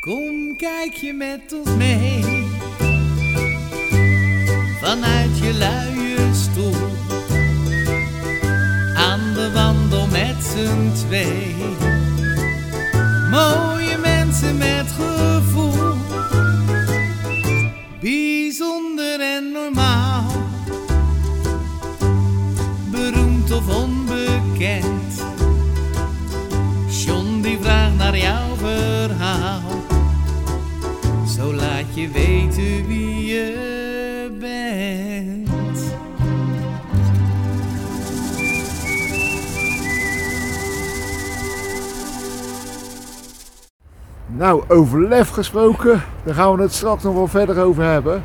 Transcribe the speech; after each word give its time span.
Kom, 0.00 0.56
kijk 0.56 0.94
je 0.94 1.12
met 1.12 1.52
ons 1.52 1.76
mee. 1.76 2.46
Vanuit 4.80 5.38
je 5.38 5.52
luie 5.52 6.34
stoel. 6.34 6.74
Aan 8.94 9.34
de 9.34 9.50
wandel 9.54 10.06
met 10.06 10.36
z'n 10.44 11.06
twee. 11.06 11.54
Mooie 13.30 13.98
mensen 13.98 14.56
met 14.56 14.86
gevoel. 14.98 15.94
Bijzonder 18.00 19.20
en 19.20 19.52
normaal. 19.52 20.32
Beroemd 22.90 23.50
of 23.50 23.76
onbekend. 23.76 25.24
John 26.88 27.40
die 27.40 27.58
vraagt 27.60 27.96
naar 27.96 28.18
jouw 28.18 28.56
verhaal. 28.56 29.59
Je 32.00 32.08
weten 32.08 32.86
wie 32.86 33.26
je 33.26 34.36
bent. 34.40 35.94
Nou, 44.26 44.62
over 44.68 45.08
lef 45.08 45.28
gesproken, 45.28 46.02
daar 46.24 46.34
gaan 46.34 46.56
we 46.56 46.62
het 46.62 46.72
straks 46.72 47.02
nog 47.02 47.14
wel 47.14 47.26
verder 47.26 47.62
over 47.62 47.84
hebben. 47.84 48.22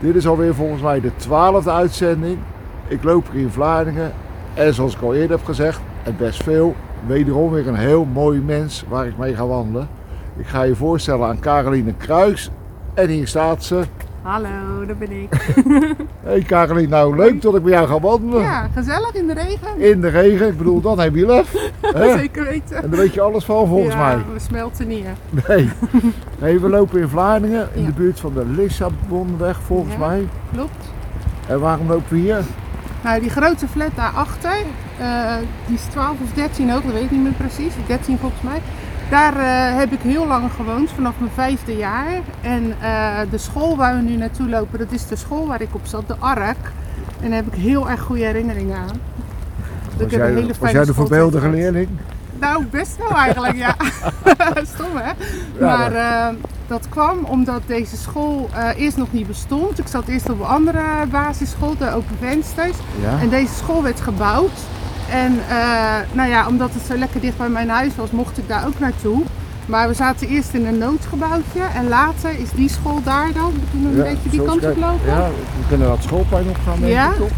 Dit 0.00 0.14
is 0.14 0.26
alweer 0.26 0.54
volgens 0.54 0.82
mij 0.82 1.00
de 1.00 1.16
twaalfde 1.16 1.70
uitzending. 1.70 2.38
Ik 2.88 3.02
loop 3.02 3.30
hier 3.32 3.40
in 3.40 3.50
Vlaardingen 3.50 4.12
en 4.54 4.74
zoals 4.74 4.94
ik 4.94 5.02
al 5.02 5.14
eerder 5.14 5.36
heb 5.36 5.46
gezegd, 5.46 5.80
en 6.02 6.16
best 6.16 6.42
veel, 6.42 6.74
wederom 7.06 7.50
weer 7.50 7.68
een 7.68 7.74
heel 7.74 8.04
mooi 8.04 8.40
mens 8.40 8.84
waar 8.88 9.06
ik 9.06 9.18
mee 9.18 9.34
ga 9.34 9.46
wandelen. 9.46 9.88
Ik 10.36 10.46
ga 10.46 10.62
je 10.62 10.74
voorstellen 10.74 11.28
aan 11.28 11.40
Caroline 11.40 11.94
Kruis 11.94 12.50
en 12.98 13.08
hier 13.08 13.26
staat 13.28 13.64
ze. 13.64 13.82
Hallo, 14.22 14.86
daar 14.86 14.96
ben 14.96 15.10
ik. 15.22 15.54
Hey 16.22 16.40
Caroline, 16.42 16.88
nou 16.88 17.16
leuk 17.16 17.42
dat 17.42 17.54
ik 17.54 17.62
bij 17.62 17.72
jou 17.72 17.86
ga 17.88 18.00
wandelen. 18.00 18.42
Ja, 18.42 18.68
gezellig 18.74 19.14
in 19.14 19.26
de 19.26 19.34
regen. 19.34 19.78
In 19.80 20.00
de 20.00 20.08
regen, 20.08 20.46
ik 20.48 20.58
bedoel, 20.58 20.80
dan 20.80 20.98
heb 21.00 21.14
je 21.14 21.26
lef. 21.26 21.54
Zeker 22.18 22.44
weten. 22.44 22.82
En 22.82 22.90
daar 22.90 22.98
weet 23.00 23.14
je 23.14 23.20
alles 23.20 23.44
van 23.44 23.66
volgens 23.66 23.94
ja, 23.94 24.00
mij. 24.06 24.16
we 24.32 24.38
smelten 24.38 24.86
niet. 24.88 25.04
hè. 25.04 25.12
Nee. 25.54 25.70
nee, 26.40 26.60
we 26.60 26.68
lopen 26.68 27.00
in 27.00 27.08
Vlaardingen, 27.08 27.68
in 27.74 27.80
Ja. 27.80 27.86
de 27.86 27.92
buurt 27.92 28.20
van 28.20 28.32
de 28.34 28.44
Lissabonweg 28.46 29.60
volgens 29.60 29.92
Ja. 29.94 30.06
mij. 30.06 30.28
Klopt. 30.52 30.84
En 31.46 31.60
waarom 31.60 31.88
lopen 31.88 32.08
we 32.14 32.18
hier? 32.18 32.40
Nou, 33.04 33.20
die 33.20 33.30
grote 33.30 33.68
flat 33.68 33.90
daarachter, 33.94 34.56
eh 34.98 35.34
die 35.66 35.74
is 35.76 35.82
12 35.82 36.10
of 36.22 36.32
13 36.34 36.70
hoog, 36.70 36.82
dat 36.82 36.92
weet 36.92 37.02
ik 37.02 37.10
niet 37.10 37.22
meer 37.22 37.32
precies. 37.32 37.72
13 37.86 38.18
volgens 38.18 38.42
mij. 38.42 38.60
Daar 39.10 39.36
eh, 39.36 39.78
heb 39.78 39.92
ik 39.92 40.00
heel 40.00 40.26
lang 40.26 40.50
gewoond, 40.52 40.90
vanaf 40.90 41.14
mijn 41.18 41.30
vijfde 41.34 41.76
jaar. 41.76 42.20
En 42.40 42.74
eh, 42.80 43.18
de 43.30 43.38
school 43.38 43.76
waar 43.76 43.96
we 43.96 44.02
nu 44.02 44.16
naartoe 44.16 44.48
lopen, 44.48 44.78
dat 44.78 44.92
is 44.92 45.06
de 45.06 45.16
school 45.16 45.46
waar 45.46 45.60
ik 45.60 45.74
op 45.74 45.80
zat, 45.86 46.08
de 46.08 46.14
ARK. 46.18 46.72
En 47.20 47.30
daar 47.30 47.42
heb 47.42 47.46
ik 47.46 47.60
heel 47.60 47.90
erg 47.90 48.00
goede 48.00 48.24
herinneringen 48.24 48.76
aan. 48.76 49.00
Was 49.96 50.12
een 50.12 50.18
jij, 50.18 50.32
hele 50.32 50.52
was 50.58 50.70
jij 50.70 50.84
de 50.84 50.94
voorbeeldige 50.94 51.48
leerling? 51.48 51.88
Nou, 52.40 52.64
best 52.64 52.96
wel 52.96 53.16
eigenlijk, 53.16 53.56
ja. 53.56 53.76
Stom 54.74 54.90
hè? 54.94 55.12
Maar 55.60 55.92
eh, 55.92 56.34
dat 56.66 56.88
kwam 56.88 57.24
omdat 57.24 57.62
deze 57.66 57.96
school 57.96 58.50
eerst 58.76 58.96
nog 58.96 59.12
niet 59.12 59.26
bestond. 59.26 59.78
Ik 59.78 59.86
zat 59.86 60.08
eerst 60.08 60.30
op 60.30 60.40
een 60.40 60.46
andere 60.46 60.82
basisschool, 61.10 61.76
de 61.78 61.92
Open 61.92 62.16
Vensters. 62.20 62.76
Ja. 63.02 63.20
En 63.20 63.28
deze 63.28 63.54
school 63.54 63.82
werd 63.82 64.00
gebouwd. 64.00 64.60
En 65.12 65.38
eh, 65.48 65.56
nou 66.12 66.28
ja, 66.28 66.46
omdat 66.46 66.70
het 66.72 66.82
zo 66.86 66.96
lekker 66.96 67.20
dicht 67.20 67.36
bij 67.36 67.48
mijn 67.48 67.68
huis 67.68 67.96
was, 67.96 68.10
mocht 68.10 68.38
ik 68.38 68.48
daar 68.48 68.66
ook 68.66 68.78
naartoe. 68.78 69.22
Maar 69.66 69.88
we 69.88 69.94
zaten 69.94 70.28
eerst 70.28 70.52
in 70.54 70.66
een 70.66 70.78
noodgebouwtje 70.78 71.60
en 71.74 71.88
later 71.88 72.30
is 72.38 72.50
die 72.54 72.68
school 72.68 73.00
daar 73.04 73.32
dan. 73.32 73.52
Toen 73.70 73.84
een 73.84 74.02
beetje 74.02 74.28
die 74.30 74.42
kant 74.42 74.64
op 74.64 74.76
lopen. 74.76 75.06
Ja, 75.06 75.28
we 75.28 75.66
kunnen 75.68 75.88
dat 75.88 76.02
schoolplein 76.02 76.48
opgaan 76.48 76.80
denk 76.80 76.92
Ja. 76.92 77.10
ik 77.10 77.16
toch? 77.16 77.30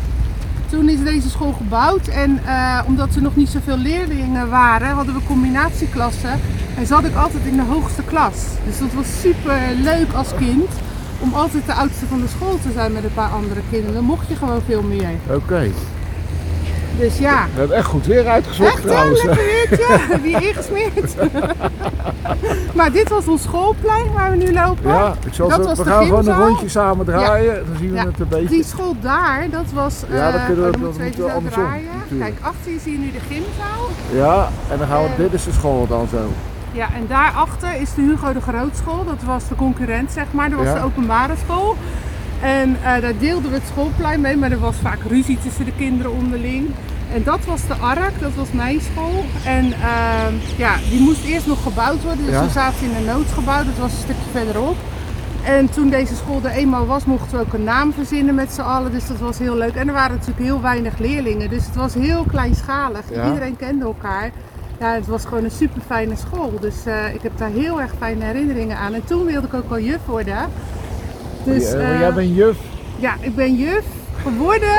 Toen 0.68 0.88
is 0.88 1.02
deze 1.02 1.30
school 1.30 1.52
gebouwd 1.52 2.06
en 2.08 2.40
eh, 2.46 2.80
omdat 2.86 3.14
er 3.14 3.22
nog 3.22 3.36
niet 3.36 3.48
zoveel 3.48 3.76
leerlingen 3.76 4.48
waren, 4.48 4.88
hadden 4.88 5.14
we 5.14 5.20
combinatieklassen. 5.26 6.40
En 6.78 6.86
zat 6.86 7.04
ik 7.04 7.14
altijd 7.14 7.44
in 7.44 7.56
de 7.56 7.62
hoogste 7.62 8.02
klas. 8.02 8.34
Dus 8.66 8.78
dat 8.78 8.92
was 8.92 9.06
super 9.20 9.58
leuk 9.82 10.12
als 10.12 10.28
kind 10.38 10.70
om 11.18 11.34
altijd 11.34 11.66
de 11.66 11.72
oudste 11.72 12.06
van 12.06 12.20
de 12.20 12.28
school 12.28 12.58
te 12.62 12.72
zijn 12.72 12.92
met 12.92 13.04
een 13.04 13.14
paar 13.14 13.30
andere 13.30 13.60
kinderen. 13.70 13.94
Dan 13.94 14.04
mocht 14.04 14.28
je 14.28 14.36
gewoon 14.36 14.60
veel 14.66 14.82
meer. 14.82 15.10
Oké. 15.30 15.70
Dus 16.98 17.18
ja. 17.18 17.46
We 17.54 17.58
hebben 17.58 17.76
echt 17.76 17.86
goed 17.86 18.06
weer 18.06 18.28
uitgezocht 18.28 18.72
Echt 18.74 18.86
trouwens. 18.86 19.22
Lekker 19.22 19.44
weertje. 19.44 19.98
Wie 20.22 20.46
ingesmeerd. 20.48 21.14
maar 22.76 22.92
dit 22.92 23.08
was 23.08 23.26
ons 23.26 23.42
schoolplein 23.42 24.12
waar 24.12 24.30
we 24.30 24.36
nu 24.36 24.52
lopen. 24.52 24.92
Ja, 24.92 25.14
ik 25.26 25.34
zal 25.34 25.48
Dat 25.48 25.60
zo, 25.60 25.64
was 25.66 25.78
we 25.78 25.84
gaan 25.84 26.04
gewoon 26.04 26.28
een 26.28 26.36
rondje 26.46 26.68
samen 26.68 27.06
draaien. 27.06 27.54
Dan 27.54 27.76
zien 27.78 27.90
we 27.90 27.96
Ja. 27.96 28.04
het 28.04 28.20
een 28.20 28.28
beetje. 28.28 28.48
Die 28.48 28.64
school 28.64 28.94
daar, 29.00 29.46
dat 29.50 29.64
was... 29.74 30.02
Ja, 30.10 30.26
eh, 30.26 30.32
dan 30.34 30.44
kunnen 30.46 30.64
we- 30.64 30.76
oh, 30.76 30.82
dat 30.82 30.98
moeten 30.98 31.32
andersom. 31.34 31.64
Kijk, 32.18 32.34
achter 32.40 32.72
je 32.72 32.78
zie 32.82 32.92
je 32.92 32.98
nu 32.98 33.10
de 33.12 33.20
gymzaal. 33.28 33.88
Ja, 34.12 34.48
en 34.70 34.78
dan 34.78 34.86
gaan 34.86 35.02
we, 35.02 35.08
Eh. 35.08 35.16
dit 35.16 35.32
is 35.32 35.44
de 35.44 35.52
school 35.52 35.86
dan 35.86 36.08
zo. 36.10 36.28
Ja, 36.72 36.88
en 36.94 37.06
daarachter 37.08 37.80
is 37.80 37.94
de 37.94 38.02
Hugo 38.02 38.32
de 38.32 38.40
Grootschool. 38.40 39.04
Dat 39.04 39.22
was 39.26 39.48
de 39.48 39.54
concurrent, 39.54 40.12
zeg 40.12 40.24
maar. 40.30 40.50
Dat 40.50 40.58
was 40.58 40.68
Ja. 40.68 40.74
de 40.74 40.84
openbare 40.84 41.32
school. 41.46 41.76
En 42.40 42.76
eh, 42.84 43.00
daar 43.00 43.18
deelden 43.18 43.50
we 43.50 43.56
het 43.56 43.66
schoolplein 43.66 44.20
mee, 44.20 44.36
maar 44.36 44.50
er 44.52 44.58
was 44.58 44.76
vaak 44.76 44.98
ruzie 45.08 45.38
tussen 45.42 45.64
de 45.64 45.72
kinderen 45.78 46.12
onderling. 46.12 46.68
En 47.14 47.22
dat 47.24 47.44
was 47.44 47.66
de 47.66 47.74
ARK, 47.74 48.20
dat 48.20 48.34
was 48.34 48.52
mijn 48.52 48.80
school. 48.80 49.24
En 49.44 49.72
ehm, 49.72 50.34
ja, 50.56 50.74
die 50.90 51.00
moest 51.00 51.24
eerst 51.24 51.46
nog 51.46 51.62
gebouwd 51.62 52.02
worden. 52.02 52.24
Dus 52.24 52.34
Ja. 52.34 52.42
we 52.44 52.50
zaten 52.50 52.90
in 52.90 52.94
een 52.96 53.04
noodsgebouw, 53.04 53.64
dat 53.64 53.76
was 53.78 53.92
een 53.92 53.98
stukje 53.98 54.30
verderop. 54.32 54.76
En 55.44 55.70
toen 55.70 55.88
deze 55.90 56.14
school 56.16 56.40
er 56.44 56.50
eenmaal 56.50 56.86
was, 56.86 57.04
mochten 57.04 57.38
we 57.38 57.44
ook 57.44 57.52
een 57.52 57.64
naam 57.64 57.92
verzinnen 57.92 58.34
met 58.34 58.52
z'n 58.52 58.60
allen. 58.60 58.92
Dus 58.92 59.06
dat 59.06 59.18
was 59.18 59.38
heel 59.38 59.56
leuk. 59.56 59.74
En 59.74 59.88
er 59.88 59.94
waren 59.94 60.16
natuurlijk 60.16 60.44
heel 60.44 60.60
weinig 60.60 60.98
leerlingen. 60.98 61.50
Dus 61.50 61.66
het 61.66 61.74
was 61.74 61.94
heel 61.94 62.24
kleinschalig. 62.28 63.00
Ja. 63.14 63.26
Iedereen 63.26 63.56
kende 63.56 63.84
elkaar. 63.84 64.30
Ja, 64.80 64.92
het 64.94 65.06
was 65.06 65.24
gewoon 65.24 65.44
een 65.44 65.50
super 65.50 65.82
fijne 65.86 66.16
school. 66.16 66.52
Dus 66.60 66.74
eh, 66.86 67.14
ik 67.14 67.22
heb 67.22 67.32
daar 67.38 67.50
heel 67.50 67.80
erg 67.80 67.92
fijne 67.98 68.24
herinneringen 68.24 68.76
aan. 68.76 68.94
En 68.94 69.04
toen 69.04 69.24
wilde 69.24 69.46
ik 69.46 69.54
ook 69.54 69.68
wel 69.68 69.80
juf 69.80 70.00
worden. 70.06 70.36
Dus, 71.44 71.70
jij 71.70 72.12
bent 72.14 72.34
juf. 72.36 72.56
ja, 72.98 73.14
ik 73.20 73.34
ben 73.34 73.54
juf 73.54 73.84
geworden. 74.22 74.78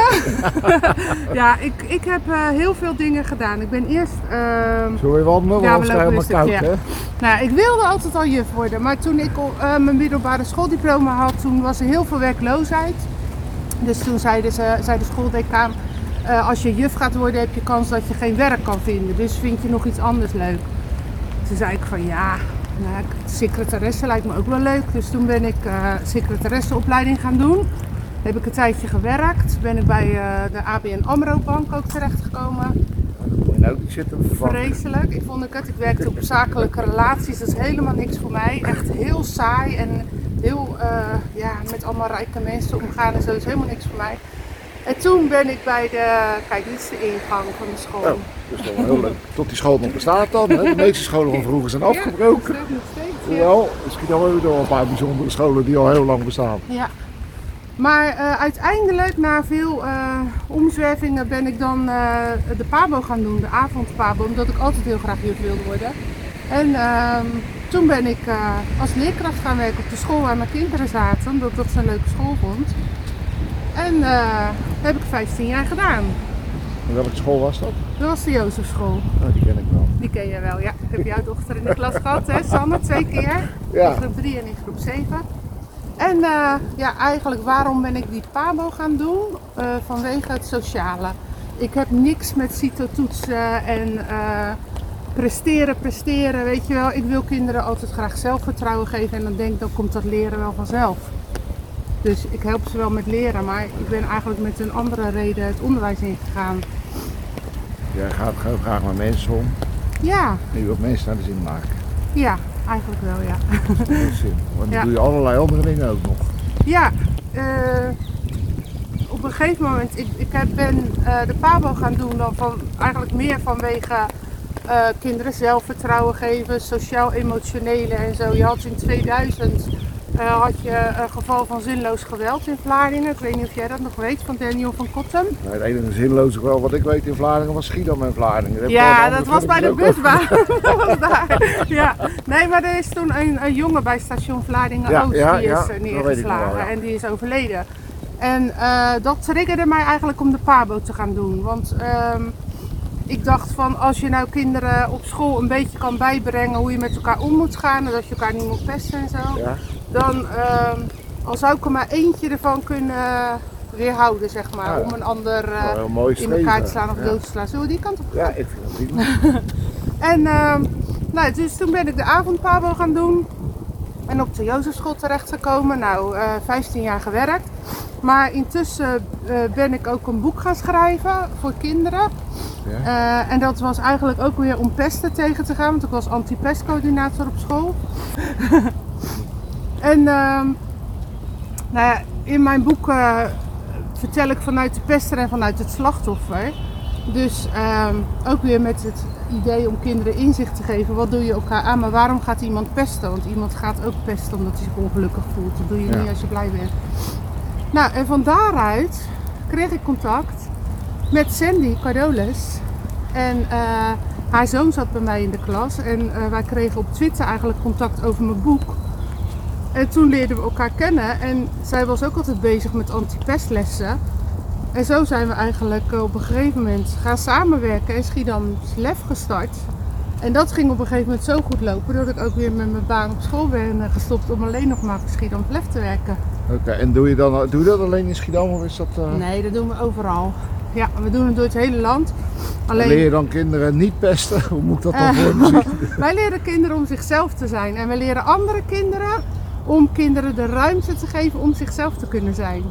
ja, 1.40 1.58
ik, 1.60 1.74
ik 1.88 2.04
heb 2.06 2.22
eh, 2.28 2.48
heel 2.50 2.74
veel 2.74 2.96
dingen 2.96 3.26
gedaan. 3.26 3.62
Ik 3.62 3.70
ben 3.70 3.86
eerst... 3.88 4.14
ehm, 4.30 4.98
Zullen 4.98 5.16
we 5.16 5.24
wandelen? 5.24 5.62
Ja, 5.62 5.72
Want 5.76 5.88
we 5.88 5.94
helemaal 5.98 6.24
koud 6.28 6.50
hè? 6.50 6.74
nou, 7.20 7.44
ik 7.44 7.50
wilde 7.50 7.84
altijd 7.84 8.16
al 8.16 8.26
juf 8.26 8.46
worden, 8.54 8.82
maar 8.82 8.98
toen 8.98 9.20
ik 9.20 9.30
mijn 9.80 9.98
middelbare 9.98 10.44
schooldiploma 10.44 11.16
had, 11.16 11.34
toen 11.42 11.62
was 11.62 11.80
er 11.80 11.86
heel 11.86 12.06
veel 12.06 12.20
werkloosheid. 12.20 12.96
Dus 13.80 13.98
toen 13.98 14.20
zei, 14.20 14.52
ze, 14.52 14.78
zei 14.82 15.00
de 15.00 15.06
schooldecaan, 15.12 15.72
als 16.48 16.62
je 16.62 16.76
juf 16.76 16.94
gaat 16.94 17.16
worden 17.16 17.40
heb 17.40 17.54
je 17.54 17.62
kans 17.64 17.90
dat 17.90 18.02
je 18.08 18.14
geen 18.14 18.36
werk 18.36 18.64
kan 18.64 18.80
vinden. 18.84 19.16
Dus 19.16 19.38
vind 19.42 19.62
je 19.62 19.70
nog 19.70 19.86
iets 19.86 20.00
anders 20.00 20.34
leuk? 20.34 20.60
Toen 21.48 21.58
zei 21.58 21.72
ik 21.74 21.86
van 21.90 22.06
ja, 22.06 22.36
nou, 22.84 23.00
ik- 23.00 23.30
secretaresse 23.30 24.08
lijkt 24.08 24.26
me 24.26 24.36
ook 24.38 24.48
wel 24.48 24.60
leuk. 24.60 24.84
Dus 24.92 25.10
toen 25.10 25.26
ben 25.26 25.44
ik 25.46 25.56
eh 25.66 25.94
secretaresseopleiding 26.06 27.22
gaan 27.22 27.38
doen. 27.38 27.68
Heb 28.22 28.36
ik 28.38 28.46
een 28.46 28.52
tijdje 28.52 28.88
gewerkt. 28.88 29.58
Ben 29.62 29.78
ik 29.78 29.86
bij 29.86 30.12
eh, 30.20 30.52
de 30.52 30.64
ABN 30.64 31.04
AMRO 31.06 31.38
Bank 31.38 31.74
ook 31.74 31.86
terechtgekomen. 31.86 32.86
Nou 33.56 33.78
zitten 33.88 34.26
vervangen. 34.28 34.54
Vreselijk. 34.56 35.14
Ik 35.14 35.22
vond 35.26 35.44
ik 35.44 35.54
het. 35.54 35.68
Ik 35.68 35.76
werkte 35.78 36.08
op 36.10 36.18
zakelijke 36.20 36.82
relaties. 36.82 37.40
Dat 37.40 37.48
is 37.48 37.58
helemaal 37.58 37.94
niks 37.96 38.18
voor 38.18 38.32
mij. 38.32 38.60
Echt 38.64 38.92
heel 38.92 39.24
saai 39.24 39.76
en 39.76 39.90
heel 40.42 40.76
eh, 40.80 40.88
ja, 41.34 41.52
met 41.72 41.84
allemaal 41.84 42.08
rijke 42.08 42.40
mensen 42.44 42.82
omgaan 42.82 43.14
en 43.14 43.22
zo. 43.22 43.28
Dat 43.28 43.36
is 43.36 43.46
helemaal 43.46 43.68
niks 43.68 43.86
voor 43.86 43.98
mij. 43.98 44.18
En 44.86 44.98
toen 44.98 45.28
ben 45.28 45.50
ik 45.50 45.64
bij 45.64 45.90
de. 45.92 46.36
Kijk, 46.50 46.64
dit 46.66 46.80
is 46.80 46.90
de 46.90 47.06
ingang 47.06 47.46
van 47.58 47.68
de 47.76 47.82
school. 47.82 48.02
Oh, 48.02 48.20
dat 48.50 48.60
is 48.60 48.76
wel 48.76 48.86
heel 48.86 49.00
leuk. 49.00 49.14
Tot 49.36 49.48
die 49.48 49.58
school 49.58 49.80
nog 49.80 49.94
bestaat 49.94 50.32
dan. 50.32 50.50
Hè? 50.50 50.64
De 50.64 50.76
meeste 50.76 51.04
scholen 51.04 51.34
van 51.34 51.44
vroeger 51.44 51.70
zijn 51.70 51.82
Ja, 51.82 51.88
afgebroken. 51.88 52.54
dat 52.54 52.64
is 52.68 52.74
nog 52.74 52.84
steeds. 52.92 53.40
Ja. 53.40 53.56
Misschien 53.86 54.08
dan 54.08 54.22
wel 54.22 54.42
weer 54.42 54.52
een 54.60 54.68
paar 54.68 54.88
bijzondere 54.88 55.30
scholen 55.30 55.66
die 55.66 55.78
al 55.78 55.90
heel 55.90 56.06
lang 56.06 56.24
bestaan. 56.24 56.60
Ja. 56.66 56.90
Maar 57.76 58.08
eh, 58.08 58.40
uiteindelijk, 58.40 59.18
na 59.18 59.44
veel 59.44 59.86
eh, 59.86 60.20
omzwervingen, 60.48 61.28
ben 61.28 61.48
ik 61.48 61.60
dan 61.60 61.90
eh, 61.90 62.32
de 62.58 62.64
PABO 62.64 63.02
gaan 63.02 63.22
doen, 63.22 63.40
de 63.40 63.48
avondpabo, 63.48 64.24
omdat 64.24 64.48
ik 64.48 64.58
altijd 64.58 64.84
heel 64.86 64.98
graag 64.98 65.18
juf 65.24 65.42
wilde 65.42 65.64
worden. 65.66 65.92
En 66.50 66.76
ehm, 66.76 67.26
toen 67.70 67.88
ben 67.88 68.06
ik 68.06 68.18
als 68.82 68.94
leerkracht 68.94 69.40
gaan 69.44 69.58
werken 69.58 69.84
op 69.84 69.90
de 69.90 69.96
school 69.96 70.22
waar 70.22 70.38
mijn 70.38 70.52
kinderen 70.52 70.88
zaten, 70.88 71.32
omdat 71.32 71.50
ik 71.50 71.56
dat 71.56 71.66
zo'n 71.74 71.86
leuke 71.86 72.10
school 72.10 72.36
vond. 72.42 72.68
En 73.76 74.00
dat 74.00 74.82
heb 74.82 74.96
ik 74.96 75.02
15 75.10 75.48
jaar 75.48 75.66
gedaan. 75.66 76.04
En 76.88 76.94
welke 76.94 77.16
school 77.16 77.40
was 77.40 77.60
dat? 77.60 77.70
Dat 77.98 78.10
was 78.10 78.24
de 78.24 78.32
Jozefschool. 78.32 79.00
Nou, 79.20 79.32
die 79.34 79.42
ken 79.46 79.58
ik 79.58 79.66
wel. 79.72 79.88
Die 80.00 80.10
ken 80.10 80.28
je 80.28 80.40
wel, 80.40 80.60
ja. 80.60 80.70
Ik 80.70 80.98
heb 80.98 81.06
jouw 81.06 81.24
dochter 81.24 81.56
in 81.56 81.64
de 81.64 81.74
klas 81.74 81.96
gehad, 81.96 82.28
hè, 82.28 82.44
Sanne, 82.44 82.80
twee 82.80 83.06
keer. 83.06 83.50
Ja. 83.72 83.90
In 83.90 84.02
groep 84.02 84.16
3 84.16 84.40
en 84.40 84.46
in 84.46 84.56
groep 84.64 84.78
7. 84.78 85.06
En 85.98 86.24
eh, 86.24 86.54
ja, 86.76 86.98
eigenlijk 86.98 87.44
waarom 87.44 87.82
ben 87.82 87.96
ik 87.96 88.04
die 88.10 88.22
PABO 88.32 88.70
gaan 88.70 88.98
doen? 88.98 89.22
Eh, 89.56 89.66
vanwege 89.86 90.32
het 90.32 90.46
sociale. 90.46 91.08
Ik 91.58 91.74
heb 91.74 91.92
niks 91.92 92.34
met 92.34 92.56
CITO-toetsen 92.56 93.66
en 93.66 94.00
presteren, 95.14 95.76
presteren, 95.78 96.44
weet 96.44 96.68
je 96.68 96.74
wel. 96.74 96.92
Ik 96.92 97.04
wil 97.04 97.22
kinderen 97.22 97.64
altijd 97.64 97.92
graag 97.92 98.18
zelfvertrouwen 98.18 98.88
geven 98.88 99.18
en 99.18 99.24
dan 99.24 99.36
denk 99.36 99.54
ik, 99.54 99.60
dan 99.60 99.74
komt 99.74 99.94
dat 99.94 100.04
leren 100.04 100.40
wel 100.40 100.54
vanzelf. 100.54 100.98
Dus 102.02 102.26
ik 102.30 102.42
help 102.44 102.62
ze 102.72 102.78
wel 102.78 102.90
met 102.90 103.06
leren, 103.06 103.46
maar 103.46 103.64
ik 103.64 103.90
ben 103.90 104.04
eigenlijk 104.04 104.40
met 104.42 104.60
een 104.60 104.74
andere 104.74 105.10
reden 105.10 105.46
het 105.46 105.60
onderwijs 105.62 106.00
ingegaan. 106.00 106.60
Jij 107.96 108.10
gaat 108.12 108.34
gewoon 108.42 108.60
graag 108.62 108.84
met 108.84 108.98
mensen 108.98 109.34
om 109.34 109.46
Ja, 110.02 110.38
en 110.54 110.60
je 110.60 110.66
wilt 110.66 110.80
mensen 110.82 111.08
naar 111.08 111.18
de 111.18 111.24
zin 111.24 111.42
maken. 111.44 111.70
ja, 112.14 112.38
eigenlijk 112.68 113.02
wel, 113.02 113.22
ja. 113.28 113.36
Zin. 114.22 114.34
Want 114.58 114.70
dan 114.72 114.80
Ja. 114.80 114.84
doe 114.84 114.92
je 114.92 115.00
allerlei 115.00 115.38
andere 115.38 115.62
dingen 115.62 115.90
ook 115.90 116.02
nog. 116.02 116.18
Ja, 116.66 116.92
eh, 117.32 117.44
op 119.08 119.24
een 119.24 119.32
gegeven 119.32 119.64
moment, 119.64 119.98
ik, 119.98 120.08
ik 120.18 120.28
heb- 120.32 120.56
ben 120.56 120.86
eh, 121.04 121.18
de 121.28 121.34
PABO 121.34 121.74
gaan 121.74 121.94
doen 121.94 122.18
dan 122.18 122.34
van, 122.36 122.54
eigenlijk 122.80 123.14
meer 123.14 123.38
vanwege 123.44 123.96
eh, 124.68 124.80
kinderen 125.00 125.34
zelfvertrouwen 125.34 126.16
geven, 126.16 126.62
sociaal-emotionele 126.62 127.94
en 127.94 128.16
zo. 128.16 128.34
Je 128.34 128.44
had 128.44 128.64
in 128.64 128.76
2000 128.76 129.68
eh, 130.18 130.42
had 130.42 130.54
je 130.62 130.90
een 131.02 131.10
geval 131.10 131.46
van 131.46 131.62
zinloos 131.62 132.04
geweld 132.04 132.48
in 132.48 132.58
Vlaardingen. 132.62 133.12
Ik 133.12 133.20
weet 133.20 133.36
niet 133.36 133.46
of 133.46 133.54
jij 133.54 133.68
dat 133.68 133.80
nog 133.80 133.96
weet, 133.96 134.22
van 134.26 134.36
Daniel 134.40 134.74
van 134.74 134.92
Kottem. 134.92 135.26
Nou, 135.44 135.54
het 135.54 135.64
enige 135.64 135.92
zinloze 135.92 136.42
wel 136.42 136.62
wat 136.62 136.74
ik 136.74 136.84
weet 136.84 137.06
in 137.06 137.16
Vlaardingen 137.16 137.54
was 137.54 137.66
Schiedam 137.66 138.04
en 138.04 138.14
Vlaardingen. 138.14 138.62
Dat 138.62 138.70
Ja, 138.70 139.10
dat 139.10 139.28
was 139.28 139.46
bij 139.46 139.60
de 139.60 139.74
busbaan. 139.74 140.28
dat 140.62 140.86
was 140.86 141.00
daar. 141.00 141.64
Ja. 141.68 141.96
Nee, 142.26 142.48
maar 142.48 142.64
er 142.64 142.78
is 142.78 142.88
toen 142.88 143.16
een, 143.16 143.46
een 143.46 143.54
jongen 143.54 143.84
bij 143.84 144.00
station 144.00 144.44
Vlaardingen 144.44 144.90
Ja, 144.90 145.04
Oost 145.04 145.16
ja, 145.16 145.38
die 145.38 145.50
is 145.50 145.68
eh, 145.68 145.80
neergeslagen 145.82 146.56
wel, 146.56 146.66
en 146.66 146.80
die 146.80 146.94
is 146.94 147.06
overleden. 147.06 147.66
En 148.18 148.56
eh, 148.58 148.92
dat 149.02 149.18
triggerde 149.22 149.66
mij 149.66 149.84
eigenlijk 149.84 150.22
om 150.22 150.32
de 150.32 150.38
PABO 150.44 150.82
te 150.82 150.94
gaan 150.94 151.14
doen. 151.14 151.42
Want 151.42 151.76
ehm, 151.78 152.24
ik 153.06 153.24
dacht 153.24 153.52
van 153.52 153.80
als 153.80 154.00
je 154.00 154.10
nou 154.10 154.30
kinderen 154.30 154.92
op 154.92 155.06
school 155.06 155.42
een 155.42 155.48
beetje 155.48 155.78
kan 155.78 155.98
bijbrengen 155.98 156.60
hoe 156.60 156.72
je 156.72 156.78
met 156.78 156.96
elkaar 156.96 157.20
om 157.20 157.36
moet 157.36 157.56
gaan 157.56 157.86
en 157.86 157.92
dat 157.92 158.06
je 158.06 158.16
elkaar 158.16 158.34
niet 158.34 158.48
moet 158.48 158.66
pesten 158.66 159.00
en 159.00 159.10
zo, 159.10 159.38
Ja, 159.38 159.58
dan 159.92 160.28
ehm, 160.28 160.80
al 161.24 161.38
zou 161.38 161.56
ik 161.56 161.66
er 161.66 161.72
maar 161.72 161.88
eentje 161.90 162.30
ervan 162.30 162.64
kunnen 162.64 162.96
weerhouden, 163.76 164.30
zeg 164.30 164.56
maar. 164.56 164.70
Ah, 164.70 164.78
ja. 164.78 164.84
Om 164.84 164.94
een 164.94 165.04
ander 165.04 165.52
eh, 165.52 166.22
in 166.22 166.32
elkaar 166.32 166.64
te 166.64 166.70
slaan 166.70 166.90
of 166.90 166.98
ja. 166.98 167.04
dood 167.04 167.24
te 167.24 167.30
slaan. 167.30 167.48
Zullen 167.48 167.62
we 167.62 167.72
die 167.72 167.80
kant 167.80 168.00
op 168.00 168.06
Ja, 168.14 168.28
ik 168.28 168.48
vind 168.48 168.64
dat 168.64 168.74
prima. 168.74 169.04
en 170.14 170.28
ehm, 170.28 170.64
nou, 171.12 171.34
dus 171.34 171.58
toen 171.58 171.72
ben 171.72 171.88
ik 171.88 171.96
de 171.96 172.04
avondpabo 172.04 172.74
gaan 172.74 172.94
doen. 172.94 173.28
En 174.06 174.22
op 174.22 174.36
de 174.36 174.44
Jozefschool 174.44 174.96
terechtgekomen. 174.96 175.80
Nou, 175.80 176.16
eh 176.16 176.34
15 176.46 176.82
jaar 176.82 177.00
gewerkt. 177.00 177.50
Maar 178.02 178.34
intussen 178.34 179.06
eh, 179.26 179.36
ben 179.54 179.74
ik 179.74 179.88
ook 179.88 180.08
een 180.08 180.22
boek 180.22 180.40
gaan 180.40 180.56
schrijven 180.56 181.30
voor 181.40 181.54
kinderen. 181.58 182.10
Ja. 182.70 183.26
Eh, 183.26 183.32
en 183.34 183.40
dat 183.40 183.60
was 183.60 183.78
eigenlijk 183.78 184.22
ook 184.22 184.38
weer 184.38 184.58
om 184.58 184.74
pesten 184.74 185.14
tegen 185.14 185.46
te 185.46 185.56
gaan. 185.56 185.70
Want 185.70 185.84
ik 185.84 185.90
was 185.90 186.10
anti-pestcoördinator 186.10 187.26
op 187.26 187.38
school. 187.38 187.76
en 189.82 190.08
ehm, 190.08 190.46
nou 191.70 191.86
ja, 191.86 192.02
in 192.24 192.44
mijn 192.44 192.64
boek 192.64 192.90
eh, 192.90 193.20
vertel 193.94 194.30
ik 194.30 194.38
vanuit 194.42 194.74
de 194.74 194.82
pester 194.86 195.18
en 195.18 195.30
vanuit 195.30 195.60
het 195.60 195.70
slachtoffer. 195.72 196.52
Dus 197.14 197.48
ehm, 197.54 197.96
ook 198.28 198.42
weer 198.42 198.62
met 198.62 198.84
het 198.84 199.04
idee 199.42 199.70
om 199.70 199.80
kinderen 199.80 200.16
inzicht 200.16 200.56
te 200.56 200.64
geven. 200.64 200.96
Wat 200.96 201.12
doe 201.12 201.26
je 201.26 201.34
elkaar 201.34 201.62
aan? 201.64 201.80
Maar 201.80 201.90
waarom 201.92 202.22
gaat 202.22 202.42
iemand 202.42 202.74
pesten? 202.74 203.10
Want 203.10 203.26
iemand 203.26 203.56
gaat 203.56 203.86
ook 203.86 203.94
pesten 204.06 204.38
omdat 204.38 204.54
hij 204.54 204.64
zich 204.64 204.76
ongelukkig 204.84 205.24
voelt. 205.34 205.58
Dat 205.58 205.68
doe 205.70 205.80
je 205.80 205.90
Ja. 205.90 205.98
niet 206.00 206.10
als 206.10 206.22
je 206.22 206.28
blij 206.28 206.50
bent. 206.52 206.72
Nou, 207.72 207.92
en 207.94 208.06
van 208.06 208.24
daaruit 208.24 209.08
kreeg 209.48 209.70
ik 209.70 209.84
contact 209.84 210.50
met 211.12 211.32
Sandy 211.34 211.76
Cardoles. 211.82 212.58
En 213.14 213.46
eh, 213.50 213.92
haar 214.30 214.48
zoon 214.48 214.72
zat 214.72 214.92
bij 214.92 215.02
mij 215.02 215.24
in 215.24 215.32
de 215.32 215.40
klas. 215.46 215.78
En 215.78 216.16
eh, 216.16 216.28
wij 216.28 216.44
kregen 216.44 216.80
op 216.80 216.94
Twitter 216.94 217.26
eigenlijk 217.26 217.62
contact 217.62 218.04
over 218.06 218.24
mijn 218.24 218.42
boek. 218.42 218.76
En 219.74 219.90
toen 219.90 220.10
leerden 220.10 220.38
we 220.38 220.44
elkaar 220.44 220.72
kennen. 220.76 221.20
En 221.22 221.48
zij 221.62 221.86
was 221.86 222.04
ook 222.04 222.16
altijd 222.16 222.42
bezig 222.42 222.74
met 222.74 222.92
antipestlessen. 222.92 224.00
En 224.72 224.86
zo 224.86 225.04
zijn 225.04 225.28
we 225.28 225.34
eigenlijk 225.34 225.92
eh, 225.92 226.02
op 226.04 226.14
een 226.16 226.22
gegeven 226.22 226.62
moment 226.64 226.96
gaan 227.02 227.18
samenwerken. 227.18 227.96
En 227.96 228.04
Schiedam 228.04 228.58
is 228.64 228.76
LEF 228.76 228.98
gestart. 229.08 229.58
En 230.20 230.34
dat 230.34 230.52
ging 230.52 230.72
op 230.72 230.80
een 230.80 230.86
gegeven 230.88 231.06
moment 231.08 231.24
zo 231.26 231.42
goed 231.42 231.62
lopen. 231.62 231.96
Dat 231.96 232.08
ik 232.08 232.20
ook 232.20 232.36
weer 232.36 232.52
met 232.52 232.72
mijn 232.72 232.86
baan 232.88 233.12
op 233.12 233.22
school 233.22 233.48
ben 233.48 233.82
eh, 233.82 233.92
gestopt 233.94 234.30
om 234.30 234.44
alleen 234.44 234.68
nog 234.68 234.82
maar 234.82 235.00
voor 235.00 235.10
Schiedam 235.10 235.46
LEF 235.50 235.68
te 235.72 235.80
werken. 235.80 236.18
Oké, 236.52 236.72
en 236.72 236.92
doe 236.92 237.10
je, 237.10 237.16
dan, 237.16 237.48
doe 237.50 237.60
je 237.64 237.66
dat 237.70 237.80
alleen 237.80 238.08
in 238.08 238.16
Schiedam 238.16 238.50
of 238.50 238.64
is 238.64 238.76
dat... 238.76 238.88
eh, 238.98 239.14
Nee, 239.18 239.42
dat 239.42 239.54
doen 239.54 239.68
we 239.68 239.80
overal. 239.82 240.34
Ja, 240.74 240.90
we 241.04 241.10
doen 241.10 241.26
het 241.26 241.36
door 241.36 241.46
het 241.46 241.54
hele 241.54 241.78
land. 241.78 242.14
Alleen... 242.66 242.88
Leer 242.88 243.04
je 243.04 243.10
dan 243.10 243.28
kinderen 243.28 243.78
niet 243.78 244.00
pesten? 244.00 244.42
Hoe 244.50 244.62
moet 244.62 244.78
ik 244.78 244.84
dat 244.84 244.94
dan 244.94 245.16
voor 245.16 245.46
zien? 245.46 245.62
Wij 245.98 246.14
leren 246.14 246.42
kinderen 246.42 246.76
om 246.78 246.86
zichzelf 246.86 247.34
te 247.34 247.48
zijn. 247.48 247.76
En 247.76 247.88
we 247.88 247.98
leren 247.98 248.26
andere 248.26 248.62
kinderen 248.66 249.24
om 249.66 249.90
kinderen 249.92 250.36
de 250.36 250.46
ruimte 250.46 250.94
te 250.96 251.08
geven 251.08 251.40
om 251.40 251.54
zichzelf 251.54 251.94
te 251.98 252.08
kunnen 252.08 252.34
zijn. 252.34 252.64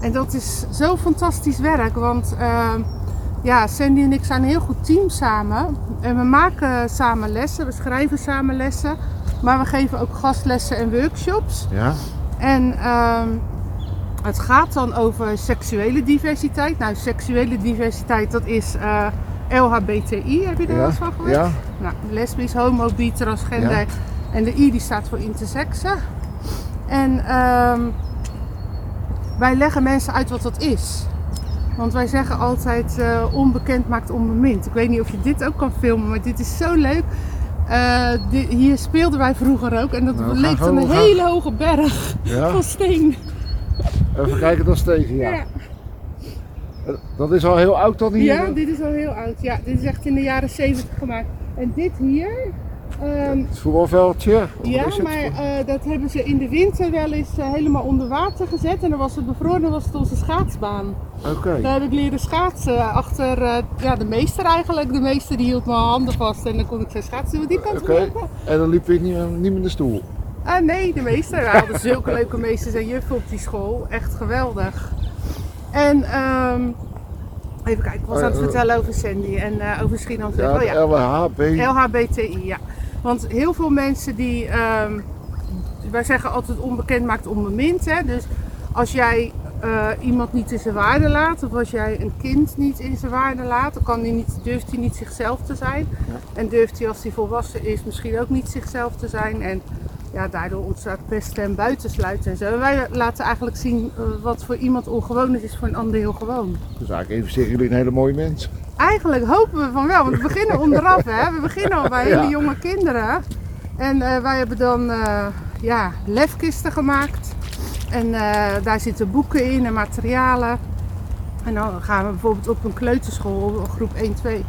En 0.00 0.12
dat 0.12 0.34
is 0.34 0.64
zo 0.72 0.96
fantastisch 0.96 1.58
werk. 1.58 1.94
Want 1.94 2.34
eh, 2.38 2.74
ja, 3.42 3.66
Sandy 3.66 4.00
en 4.02 4.12
ik 4.12 4.24
zijn 4.24 4.42
een 4.42 4.48
heel 4.48 4.60
goed 4.60 4.84
team 4.84 5.08
samen. 5.08 5.76
En 6.00 6.16
we 6.16 6.22
maken 6.24 6.88
samen 6.88 7.32
lessen, 7.32 7.66
we 7.66 7.72
schrijven 7.72 8.18
samen 8.18 8.56
lessen. 8.56 8.96
Maar 9.42 9.58
we 9.58 9.64
geven 9.64 10.00
ook 10.00 10.14
gastlessen 10.14 10.76
en 10.76 10.90
workshops. 10.90 11.66
Ja? 11.70 11.92
En 12.38 12.78
ehm, 12.78 13.28
het 14.22 14.38
gaat 14.38 14.72
dan 14.72 14.94
over 14.94 15.38
seksuele 15.38 16.02
diversiteit. 16.02 16.78
Nou, 16.78 16.94
seksuele 16.94 17.58
diversiteit, 17.58 18.30
dat 18.30 18.46
is 18.46 18.74
eh, 18.74 19.06
LHBTI. 19.50 20.44
Heb 20.46 20.58
je 20.58 20.66
daar 20.66 20.76
wel 20.76 20.84
Ja? 20.84 20.86
eens 20.86 20.96
van 20.98 21.12
gehoord? 21.12 21.30
Ja? 21.30 21.50
Nou, 21.78 21.94
lesbisch, 22.10 22.52
homo, 22.52 22.88
bi, 22.96 23.12
transgender. 23.12 23.70
Ja. 23.78 23.84
En 24.32 24.44
de 24.44 24.54
I 24.54 24.70
die 24.70 24.80
staat 24.80 25.08
voor 25.08 25.18
intersexe. 25.18 25.88
En 26.90 27.24
ehm, 27.26 27.80
wij 29.38 29.54
leggen 29.56 29.82
mensen 29.82 30.12
uit 30.12 30.30
wat 30.30 30.42
dat 30.42 30.62
is. 30.62 31.06
Want 31.76 31.92
wij 31.92 32.06
zeggen 32.06 32.38
altijd 32.38 32.98
eh, 32.98 33.24
onbekend 33.34 33.88
maakt 33.88 34.10
onbemind. 34.10 34.66
Ik 34.66 34.72
weet 34.72 34.88
niet 34.88 35.00
of 35.00 35.10
je 35.10 35.20
dit 35.22 35.44
ook 35.44 35.56
kan 35.56 35.72
filmen, 35.78 36.08
maar 36.08 36.22
dit 36.22 36.38
is 36.40 36.56
zo 36.56 36.74
leuk. 36.74 37.02
Eh, 37.68 38.12
hier 38.48 38.78
speelden 38.78 39.18
wij 39.18 39.34
vroeger 39.34 39.82
ook 39.82 39.92
en 39.92 40.04
dat 40.04 40.16
Nou, 40.16 40.34
leek 40.36 40.50
een 40.50 40.56
gaan- 40.56 40.90
hele 40.90 41.22
hoge 41.22 41.52
berg 41.52 42.16
Ja? 42.22 42.50
van 42.50 42.62
steen. 42.62 43.14
Even 44.18 44.38
kijken, 44.38 44.64
dat 44.64 44.74
is 44.74 44.82
tegen, 44.82 45.16
ja. 45.16 45.30
Ja. 45.30 45.44
Dat 47.16 47.32
is 47.32 47.44
al 47.44 47.56
heel 47.56 47.78
oud 47.78 47.98
dan 47.98 48.12
hier? 48.14 48.24
Ja, 48.34 48.46
dit 48.46 48.68
is 48.68 48.80
al 48.82 48.90
heel 48.92 49.10
oud. 49.10 49.34
Ja, 49.40 49.58
dit 49.64 49.78
is 49.78 49.84
echt 49.84 50.06
in 50.06 50.14
de 50.14 50.20
jaren 50.22 50.50
70 50.50 50.98
gemaakt. 50.98 51.26
En 51.56 51.72
dit 51.74 51.92
hier, 51.98 52.30
ehm, 53.02 53.38
Het 53.48 53.58
voetbalveldje? 53.58 54.46
Ja, 54.62 54.84
het? 54.84 55.02
maar 55.02 55.22
eh, 55.22 55.66
dat 55.66 55.84
hebben 55.84 56.10
ze 56.10 56.22
in 56.22 56.38
de 56.38 56.48
winter 56.48 56.90
wel 56.90 57.12
eens 57.12 57.38
eh, 57.38 57.52
helemaal 57.52 57.82
onder 57.82 58.08
water 58.08 58.46
gezet. 58.46 58.82
En 58.82 58.90
dan 58.90 58.98
was 58.98 59.16
het 59.16 59.26
bevroren, 59.26 59.60
dan 59.60 59.70
was 59.70 59.84
het 59.84 59.94
onze 59.94 60.16
schaatsbaan. 60.16 60.94
Oké. 61.36 61.60
Daar 61.62 61.72
heb 61.72 61.82
ik 61.82 61.92
leren 61.92 62.18
schaatsen 62.18 62.92
achter 62.92 63.42
eh, 63.42 63.56
ja, 63.80 63.94
de 63.96 64.04
meester 64.04 64.44
eigenlijk. 64.44 64.92
De 64.92 65.00
meester 65.00 65.36
die 65.36 65.46
hield 65.46 65.66
mijn 65.66 65.78
handen 65.78 66.14
vast 66.14 66.46
en 66.46 66.56
dan 66.56 66.66
kon 66.66 66.80
ik 66.80 66.90
zijn 66.90 67.02
schaatsen 67.02 67.38
doen. 67.38 67.48
Die 67.48 67.60
kant 67.60 67.80
Oké. 67.80 68.10
op. 68.14 68.28
En 68.44 68.58
dan 68.58 68.68
liep 68.68 68.86
je 68.86 69.00
niet, 69.00 69.40
niet 69.40 69.52
met 69.52 69.62
de 69.62 69.68
stoel? 69.68 70.02
Ah 70.44 70.62
nee, 70.62 70.92
de 70.94 71.00
meester. 71.02 71.40
We 71.40 71.48
hadden 71.58 71.80
zulke 71.80 72.12
leuke 72.12 72.38
meesters 72.38 72.74
en 72.74 72.86
juffen 72.86 73.16
op 73.16 73.22
die 73.28 73.38
school. 73.38 73.86
Echt 73.88 74.14
geweldig. 74.14 74.92
En 75.70 76.02
ehm, 76.02 76.62
even 77.64 77.82
kijken, 77.82 78.00
ik 78.00 78.06
was 78.06 78.18
aan 78.18 78.24
het 78.24 78.36
Oh, 78.36 78.42
vertellen 78.42 78.76
over 78.76 78.94
Sandy 78.94 79.36
en 79.36 79.60
over 79.82 79.98
Schiedam. 79.98 80.32
Ja, 80.36 80.54
oh, 80.54 80.62
ja. 80.62 80.84
LHB. 80.84 81.38
LHBTI, 81.38 82.40
ja. 82.46 82.56
Want 83.02 83.26
heel 83.28 83.52
veel 83.52 83.70
mensen 83.70 84.14
die, 84.14 84.46
ehm, 84.46 85.00
wij 85.90 86.04
zeggen 86.04 86.32
altijd 86.32 86.58
onbekend 86.58 87.06
maakt 87.06 87.26
onbemind. 87.26 87.84
Hè? 87.84 88.04
Dus 88.04 88.24
als 88.72 88.92
jij 88.92 89.32
eh, 89.60 89.88
iemand 90.00 90.32
niet 90.32 90.52
in 90.52 90.58
zijn 90.58 90.74
waarde 90.74 91.08
laat, 91.08 91.42
of 91.42 91.54
als 91.54 91.70
jij 91.70 92.00
een 92.00 92.12
kind 92.18 92.56
niet 92.56 92.78
in 92.78 92.96
zijn 92.96 93.10
waarde 93.10 93.42
laat, 93.42 93.74
dan 93.74 93.82
kan 93.82 94.00
hij 94.00 94.10
niet, 94.10 94.38
durft 94.42 94.70
hij 94.70 94.80
niet 94.80 94.96
zichzelf 94.96 95.40
te 95.42 95.54
zijn. 95.54 95.88
En 96.34 96.48
durft 96.48 96.78
hij 96.78 96.88
als 96.88 97.02
hij 97.02 97.12
volwassen 97.12 97.64
is 97.64 97.84
misschien 97.84 98.20
ook 98.20 98.28
niet 98.28 98.48
zichzelf 98.48 98.96
te 98.96 99.08
zijn. 99.08 99.42
En 99.42 99.62
ja, 100.12 100.28
daardoor 100.28 100.64
ontstaat 100.64 100.98
pesten 101.08 101.42
en 101.42 101.54
buitensluiten 101.54 102.30
en 102.30 102.36
zo. 102.36 102.44
En 102.44 102.58
wij 102.58 102.86
laten 102.90 103.24
eigenlijk 103.24 103.56
zien 103.56 103.90
eh, 103.96 104.02
wat 104.22 104.44
voor 104.44 104.56
iemand 104.56 104.88
ongewoon 104.88 105.36
is, 105.36 105.42
is 105.42 105.56
voor 105.56 105.68
een 105.68 105.76
ander 105.76 106.00
heel 106.00 106.12
gewoon. 106.12 106.56
Dus 106.78 106.88
eigenlijk 106.88 107.20
investeren 107.20 107.50
jullie 107.50 107.68
in 107.68 107.76
hele 107.76 107.90
mooie 107.90 108.14
mensen. 108.14 108.50
Eigenlijk 108.80 109.26
hopen 109.26 109.58
we 109.60 109.72
van 109.72 109.86
wel, 109.86 110.04
want 110.04 110.16
we 110.16 110.22
beginnen 110.22 110.60
onderaf 110.64 111.04
hè. 111.04 111.32
We 111.32 111.40
beginnen 111.40 111.78
al 111.78 111.88
bij 111.88 112.04
hele 112.04 112.22
Ja. 112.22 112.28
jonge 112.28 112.56
kinderen. 112.58 113.22
En 113.76 114.02
eh, 114.02 114.22
wij 114.22 114.38
hebben 114.38 114.56
dan 114.58 114.90
eh, 114.90 115.26
ja, 115.60 115.92
lefkisten 116.04 116.72
gemaakt. 116.72 117.34
En 117.90 118.14
eh, 118.14 118.62
daar 118.62 118.80
zitten 118.80 119.10
boeken 119.10 119.44
in 119.50 119.66
en 119.66 119.72
materialen. 119.72 120.58
En 121.44 121.54
dan 121.54 121.82
gaan 121.82 122.04
we 122.04 122.10
bijvoorbeeld 122.10 122.48
op 122.48 122.64
een 122.64 122.72
kleuterschool, 122.74 123.66
groep 123.74 123.94
1, 123.94 124.14
2 124.14 124.38
of 124.38 124.44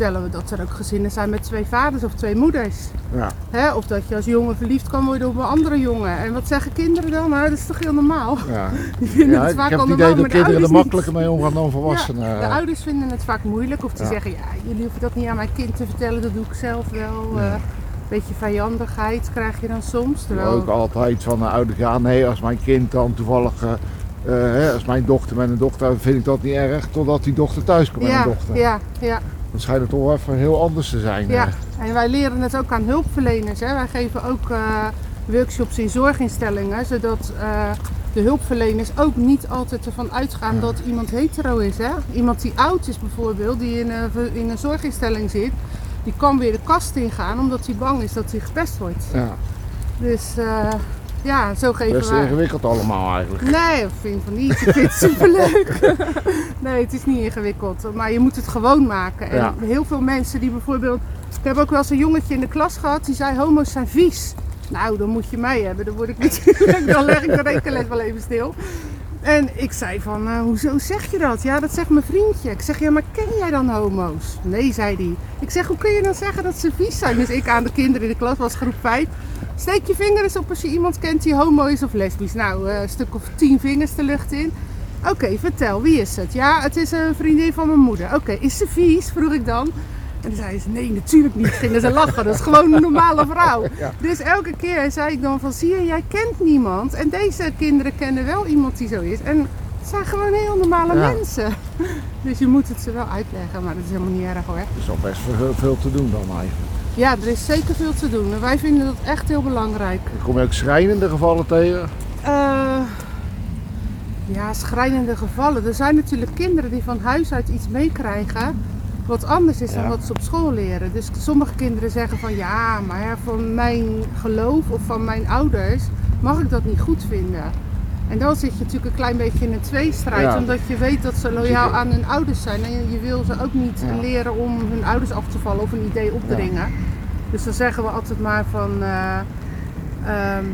vertellen 0.00 0.30
we 0.30 0.36
dat 0.38 0.50
er 0.50 0.62
ook 0.62 0.70
gezinnen 0.70 1.10
zijn 1.10 1.30
met 1.30 1.42
twee 1.42 1.64
vaders 1.66 2.04
of 2.04 2.14
twee 2.14 2.36
moeders. 2.36 2.76
Ja. 3.14 3.30
Hè? 3.50 3.72
Of 3.74 3.86
dat 3.86 4.08
je 4.08 4.16
als 4.16 4.24
jongen 4.24 4.56
verliefd 4.56 4.88
kan 4.88 5.04
worden 5.04 5.28
op 5.28 5.36
een 5.36 5.44
andere 5.44 5.80
jongen. 5.80 6.18
En 6.18 6.32
wat 6.32 6.48
zeggen 6.48 6.72
kinderen 6.72 7.10
dan? 7.10 7.30
Nou, 7.30 7.48
dat 7.48 7.58
is 7.58 7.66
toch 7.66 7.78
heel 7.78 7.92
normaal? 7.92 8.38
Ja. 8.48 8.68
Die 8.98 9.08
vinden 9.08 9.36
Ja, 9.36 9.42
het 9.42 9.52
ik 9.52 9.60
heb 9.68 9.80
het 9.80 9.88
idee 9.88 10.14
dat 10.14 10.26
kinderen 10.26 10.62
er 10.62 10.70
makkelijker 10.70 11.12
mee 11.12 11.30
omgaan 11.30 11.54
dan 11.54 11.70
volwassenen. 11.70 12.28
Ja, 12.28 12.40
de 12.40 12.46
ouders 12.46 12.82
vinden 12.82 13.08
het 13.08 13.24
vaak 13.24 13.44
moeilijk. 13.44 13.84
Of 13.84 13.92
die 13.92 14.04
Ja. 14.04 14.10
zeggen, 14.10 14.30
ja, 14.30 14.36
jullie 14.66 14.82
hoeven 14.82 15.00
dat 15.00 15.14
niet 15.14 15.26
aan 15.26 15.36
mijn 15.36 15.52
kind 15.54 15.76
te 15.76 15.86
vertellen, 15.86 16.22
dat 16.22 16.34
doe 16.34 16.44
ik 16.44 16.54
zelf 16.54 16.90
wel. 16.90 17.32
Ja. 17.34 17.54
Een 17.54 17.60
beetje 18.08 18.34
vijandigheid 18.34 19.30
krijg 19.34 19.60
je 19.60 19.68
dan 19.68 19.82
soms. 19.82 20.24
Terwijl, 20.24 20.48
ook 20.48 20.68
altijd 20.68 21.22
van 21.22 21.38
de 21.38 21.48
ouders, 21.48 21.78
ja 21.78 21.98
nee, 21.98 22.26
als 22.26 22.40
mijn 22.40 22.58
kind 22.64 22.92
dan 22.92 23.14
toevallig, 23.14 23.52
eh, 23.62 23.72
eh, 23.72 24.52
hè, 24.52 24.72
als 24.72 24.84
mijn 24.84 25.04
dochter 25.04 25.36
met 25.36 25.50
een 25.50 25.58
dochter, 25.58 25.98
vind 25.98 26.16
ik 26.16 26.24
dat 26.24 26.42
niet 26.42 26.54
erg, 26.54 26.86
totdat 26.90 27.24
die 27.24 27.32
dochter 27.32 27.64
thuis 27.64 27.90
komt 27.90 28.02
met 28.02 28.12
ja, 28.12 28.22
een 28.24 28.28
dochter. 28.32 28.56
ja, 28.56 28.78
ja, 29.00 29.20
Dan 29.50 29.60
schijnt 29.60 29.80
het 29.80 29.90
toch 29.90 30.12
even 30.12 30.36
heel 30.36 30.62
anders 30.62 30.90
te 30.90 31.00
zijn. 31.00 31.28
ja. 31.28 31.46
eh. 31.46 31.86
En 31.86 31.94
wij 31.94 32.08
leren 32.08 32.40
het 32.40 32.56
ook 32.56 32.72
aan 32.72 32.82
hulpverleners. 32.84 33.60
Hè. 33.60 33.74
Wij 33.74 33.88
geven 33.88 34.24
ook 34.24 34.50
eh, 34.50 34.86
workshops 35.24 35.78
in 35.78 35.88
zorginstellingen, 35.90 36.86
zodat 36.86 37.32
eh, 37.40 37.70
de 38.12 38.20
hulpverleners 38.20 38.90
ook 38.98 39.16
niet 39.16 39.48
altijd 39.48 39.86
ervan 39.86 40.12
uitgaan 40.12 40.60
dat 40.60 40.82
iemand 40.86 41.10
hetero 41.10 41.58
is. 41.58 41.78
Hè. 41.78 41.90
Iemand 42.12 42.40
die 42.42 42.52
oud 42.54 42.86
is 42.88 42.98
bijvoorbeeld, 42.98 43.58
die 43.58 43.78
in 43.80 43.90
een, 43.90 44.10
in 44.34 44.50
een 44.50 44.58
zorginstelling 44.58 45.30
zit, 45.30 45.52
die 46.04 46.12
kan 46.16 46.38
weer 46.38 46.52
de 46.52 46.58
kast 46.64 46.96
ingaan 46.96 47.38
omdat 47.38 47.66
hij 47.66 47.74
bang 47.74 48.02
is 48.02 48.12
dat 48.12 48.30
hij 48.30 48.40
gepest 48.40 48.78
wordt. 48.78 49.04
Ja, 49.12 49.34
Dus 49.98 50.22
ja, 51.22 51.54
zo 51.54 51.72
geven 51.72 51.98
best 51.98 52.10
wij... 52.10 52.22
ingewikkeld 52.22 52.64
allemaal 52.64 53.14
eigenlijk. 53.14 53.42
Nee, 53.50 53.82
ik 53.82 53.88
vind 54.00 54.22
van 54.24 54.34
niet. 54.36 54.50
Ik 54.50 54.58
vind 54.58 54.74
het 54.74 54.92
superleuk. 55.10 55.78
nee, 56.58 56.82
het 56.84 56.92
is 56.92 57.04
niet 57.04 57.18
ingewikkeld. 57.18 57.94
Maar 57.94 58.12
je 58.12 58.18
moet 58.18 58.36
het 58.36 58.48
gewoon 58.48 58.86
maken. 58.86 59.30
En 59.30 59.36
Ja. 59.36 59.54
heel 59.60 59.84
veel 59.84 60.00
mensen 60.00 60.40
die 60.40 60.50
bijvoorbeeld... 60.50 61.00
Ik 61.38 61.46
heb 61.46 61.56
ook 61.56 61.70
wel 61.70 61.78
eens 61.78 61.90
een 61.90 61.96
jongetje 61.96 62.34
in 62.34 62.40
de 62.40 62.48
klas 62.48 62.76
gehad 62.76 63.04
die 63.04 63.14
zei 63.14 63.38
homo's 63.38 63.72
zijn 63.72 63.88
vies. 63.88 64.34
Nou, 64.70 64.96
dan 64.98 65.08
moet 65.08 65.30
je 65.30 65.38
mij 65.38 65.60
hebben. 65.62 65.84
Dan 65.84 65.94
word 65.94 66.08
ik 66.08 66.18
natuurlijk... 66.18 66.86
Dan 66.92 67.04
leg 67.04 67.22
ik 67.22 67.34
de 67.36 67.42
rekenles 67.42 67.86
wel 67.88 68.00
even 68.00 68.20
stil. 68.20 68.54
En 69.20 69.48
ik 69.54 69.72
zei 69.72 70.00
van, 70.00 70.28
eh, 70.28 70.40
hoezo 70.40 70.78
zeg 70.78 71.10
je 71.10 71.18
dat? 71.18 71.42
Ja, 71.42 71.60
dat 71.60 71.74
zegt 71.74 71.88
mijn 71.88 72.04
vriendje. 72.04 72.50
Ik 72.50 72.60
zeg, 72.60 72.78
ja, 72.78 72.90
maar 72.90 73.02
ken 73.12 73.38
jij 73.38 73.50
dan 73.50 73.68
homo's? 73.68 74.38
Nee, 74.42 74.72
zei 74.72 74.96
hij. 74.96 75.14
Ik 75.40 75.50
zeg, 75.50 75.66
hoe 75.66 75.76
kun 75.76 75.92
je 75.92 76.02
dan 76.02 76.14
zeggen 76.14 76.42
dat 76.42 76.58
ze 76.58 76.70
vies 76.76 76.98
zijn? 76.98 77.16
Dus 77.16 77.28
ik 77.28 77.48
aan 77.48 77.64
de 77.64 77.72
kinderen 77.72 78.02
in 78.02 78.12
de 78.12 78.18
klas, 78.18 78.38
was 78.38 78.54
groep 78.54 78.74
5. 78.80 79.06
Steek 79.56 79.86
je 79.86 79.94
vinger 79.94 80.38
op 80.38 80.48
als 80.48 80.60
je 80.60 80.68
iemand 80.68 80.98
kent 80.98 81.22
die 81.22 81.34
homo 81.34 81.64
is 81.64 81.82
of 81.82 81.92
lesbisch. 81.92 82.34
Nou, 82.34 82.68
eh, 82.68 82.82
een 82.82 82.88
stuk 82.88 83.14
of 83.14 83.22
tien 83.34 83.60
vingers 83.60 83.94
de 83.94 84.02
lucht 84.02 84.32
in. 84.32 84.52
Oké, 85.08 85.38
vertel, 85.38 85.82
wie 85.82 86.00
is 86.00 86.16
het? 86.16 86.32
Ja, 86.32 86.60
het 86.60 86.76
is 86.76 86.92
een 86.92 87.14
vriendin 87.14 87.52
van 87.52 87.66
mijn 87.66 87.78
moeder. 87.78 88.14
Oké, 88.14 88.32
is 88.32 88.56
ze 88.56 88.66
vies? 88.68 89.08
Vroeg 89.08 89.32
ik 89.32 89.46
dan. 89.46 89.72
En 90.20 90.28
dan 90.28 90.34
zei 90.44 90.58
ze, 90.60 90.68
nee, 90.68 90.90
natuurlijk 90.92 91.34
niet. 91.34 91.46
Gingen 91.48 91.80
ze 91.80 91.90
lachen, 91.90 92.24
dat 92.24 92.34
is 92.34 92.40
gewoon 92.40 92.72
een 92.72 92.80
normale 92.82 93.26
vrouw. 93.26 93.62
Ja. 93.78 93.92
Dus 94.00 94.18
elke 94.18 94.52
keer 94.56 94.90
zei 94.92 95.12
ik 95.12 95.22
dan 95.22 95.40
van, 95.40 95.52
zie 95.52 95.68
je, 95.70 95.84
jij 95.84 96.04
kent 96.08 96.40
niemand. 96.40 96.94
En 96.94 97.08
deze 97.08 97.52
kinderen 97.58 97.92
kennen 97.96 98.24
wel 98.26 98.46
iemand 98.46 98.78
die 98.78 98.88
zo 98.88 99.00
is. 99.00 99.20
En 99.22 99.38
het 99.78 99.88
zijn 99.88 100.04
gewoon 100.04 100.32
heel 100.32 100.56
normale 100.56 100.94
Ja. 100.94 101.12
mensen. 101.12 101.52
Dus 102.22 102.38
je 102.38 102.46
moet 102.46 102.68
het 102.68 102.80
ze 102.80 102.92
wel 102.92 103.06
uitleggen, 103.12 103.62
maar 103.64 103.74
dat 103.74 103.82
is 103.84 103.90
helemaal 103.90 104.12
niet 104.12 104.26
erg 104.26 104.46
hoor. 104.46 104.56
Er 104.56 104.64
is 104.78 104.90
al 104.90 104.96
best 105.02 105.20
veel, 105.36 105.54
veel 105.54 105.78
te 105.78 105.90
doen 105.90 106.10
dan 106.10 106.20
eigenlijk. 106.38 106.68
Ja, 106.94 107.12
er 107.22 107.28
is 107.28 107.44
zeker 107.44 107.74
veel 107.74 107.94
te 107.94 108.10
doen. 108.10 108.32
En 108.32 108.40
wij 108.40 108.58
vinden 108.58 108.86
dat 108.86 108.94
echt 109.04 109.28
heel 109.28 109.42
belangrijk. 109.42 110.00
Kom 110.22 110.36
je 110.38 110.44
ook 110.44 110.52
schrijnende 110.52 111.08
gevallen 111.08 111.46
tegen. 111.46 111.88
Eh, 112.22 112.78
ja, 114.26 114.52
schrijnende 114.52 115.16
gevallen. 115.16 115.66
Er 115.66 115.74
zijn 115.74 115.94
natuurlijk 115.94 116.34
kinderen 116.34 116.70
die 116.70 116.82
van 116.82 116.98
huis 117.02 117.32
uit 117.32 117.48
iets 117.48 117.68
meekrijgen 117.68 118.62
wat 119.06 119.24
anders 119.24 119.60
is 119.60 119.72
dan 119.74 119.82
Ja. 119.82 119.88
wat 119.88 120.04
ze 120.04 120.12
op 120.12 120.20
school 120.20 120.52
leren. 120.52 120.92
Dus 120.92 121.08
sommige 121.18 121.54
kinderen 121.54 121.90
zeggen 121.90 122.18
van 122.18 122.36
ja, 122.36 122.80
maar 122.86 123.00
ja, 123.00 123.16
van 123.24 123.54
mijn 123.54 123.84
geloof 124.20 124.70
of 124.70 124.80
van 124.86 125.04
mijn 125.04 125.28
ouders 125.28 125.82
mag 126.20 126.38
ik 126.40 126.50
dat 126.50 126.64
niet 126.64 126.80
goed 126.80 127.04
vinden. 127.08 127.44
En 128.08 128.18
dan 128.18 128.36
zit 128.36 128.52
je 128.52 128.58
natuurlijk 128.58 128.86
een 128.90 128.96
klein 128.96 129.16
beetje 129.16 129.46
in 129.46 129.52
een 129.52 129.60
tweestrijd, 129.60 130.22
Ja. 130.22 130.36
omdat 130.38 130.58
je 130.66 130.76
weet 130.76 131.02
dat 131.02 131.14
ze 131.14 131.32
loyaal 131.32 131.70
aan 131.74 131.90
hun 131.90 132.06
ouders 132.06 132.42
zijn. 132.42 132.64
En 132.64 132.90
je 132.90 133.00
wil 133.00 133.24
ze 133.24 133.42
ook 133.42 133.54
niet 133.54 133.82
leren 134.00 134.36
om 134.38 134.58
hun 134.70 134.84
ouders 134.84 135.10
af 135.10 135.28
te 135.28 135.38
vallen 135.38 135.62
of 135.62 135.72
een 135.72 135.86
idee 135.90 136.12
opdringen. 136.12 136.66
Dus 137.30 137.44
dan 137.44 137.52
zeggen 137.52 137.82
we 137.82 137.88
altijd 137.88 138.20
maar 138.20 138.44
van 138.50 138.82
eh, 138.82 139.18
ehm, 140.04 140.44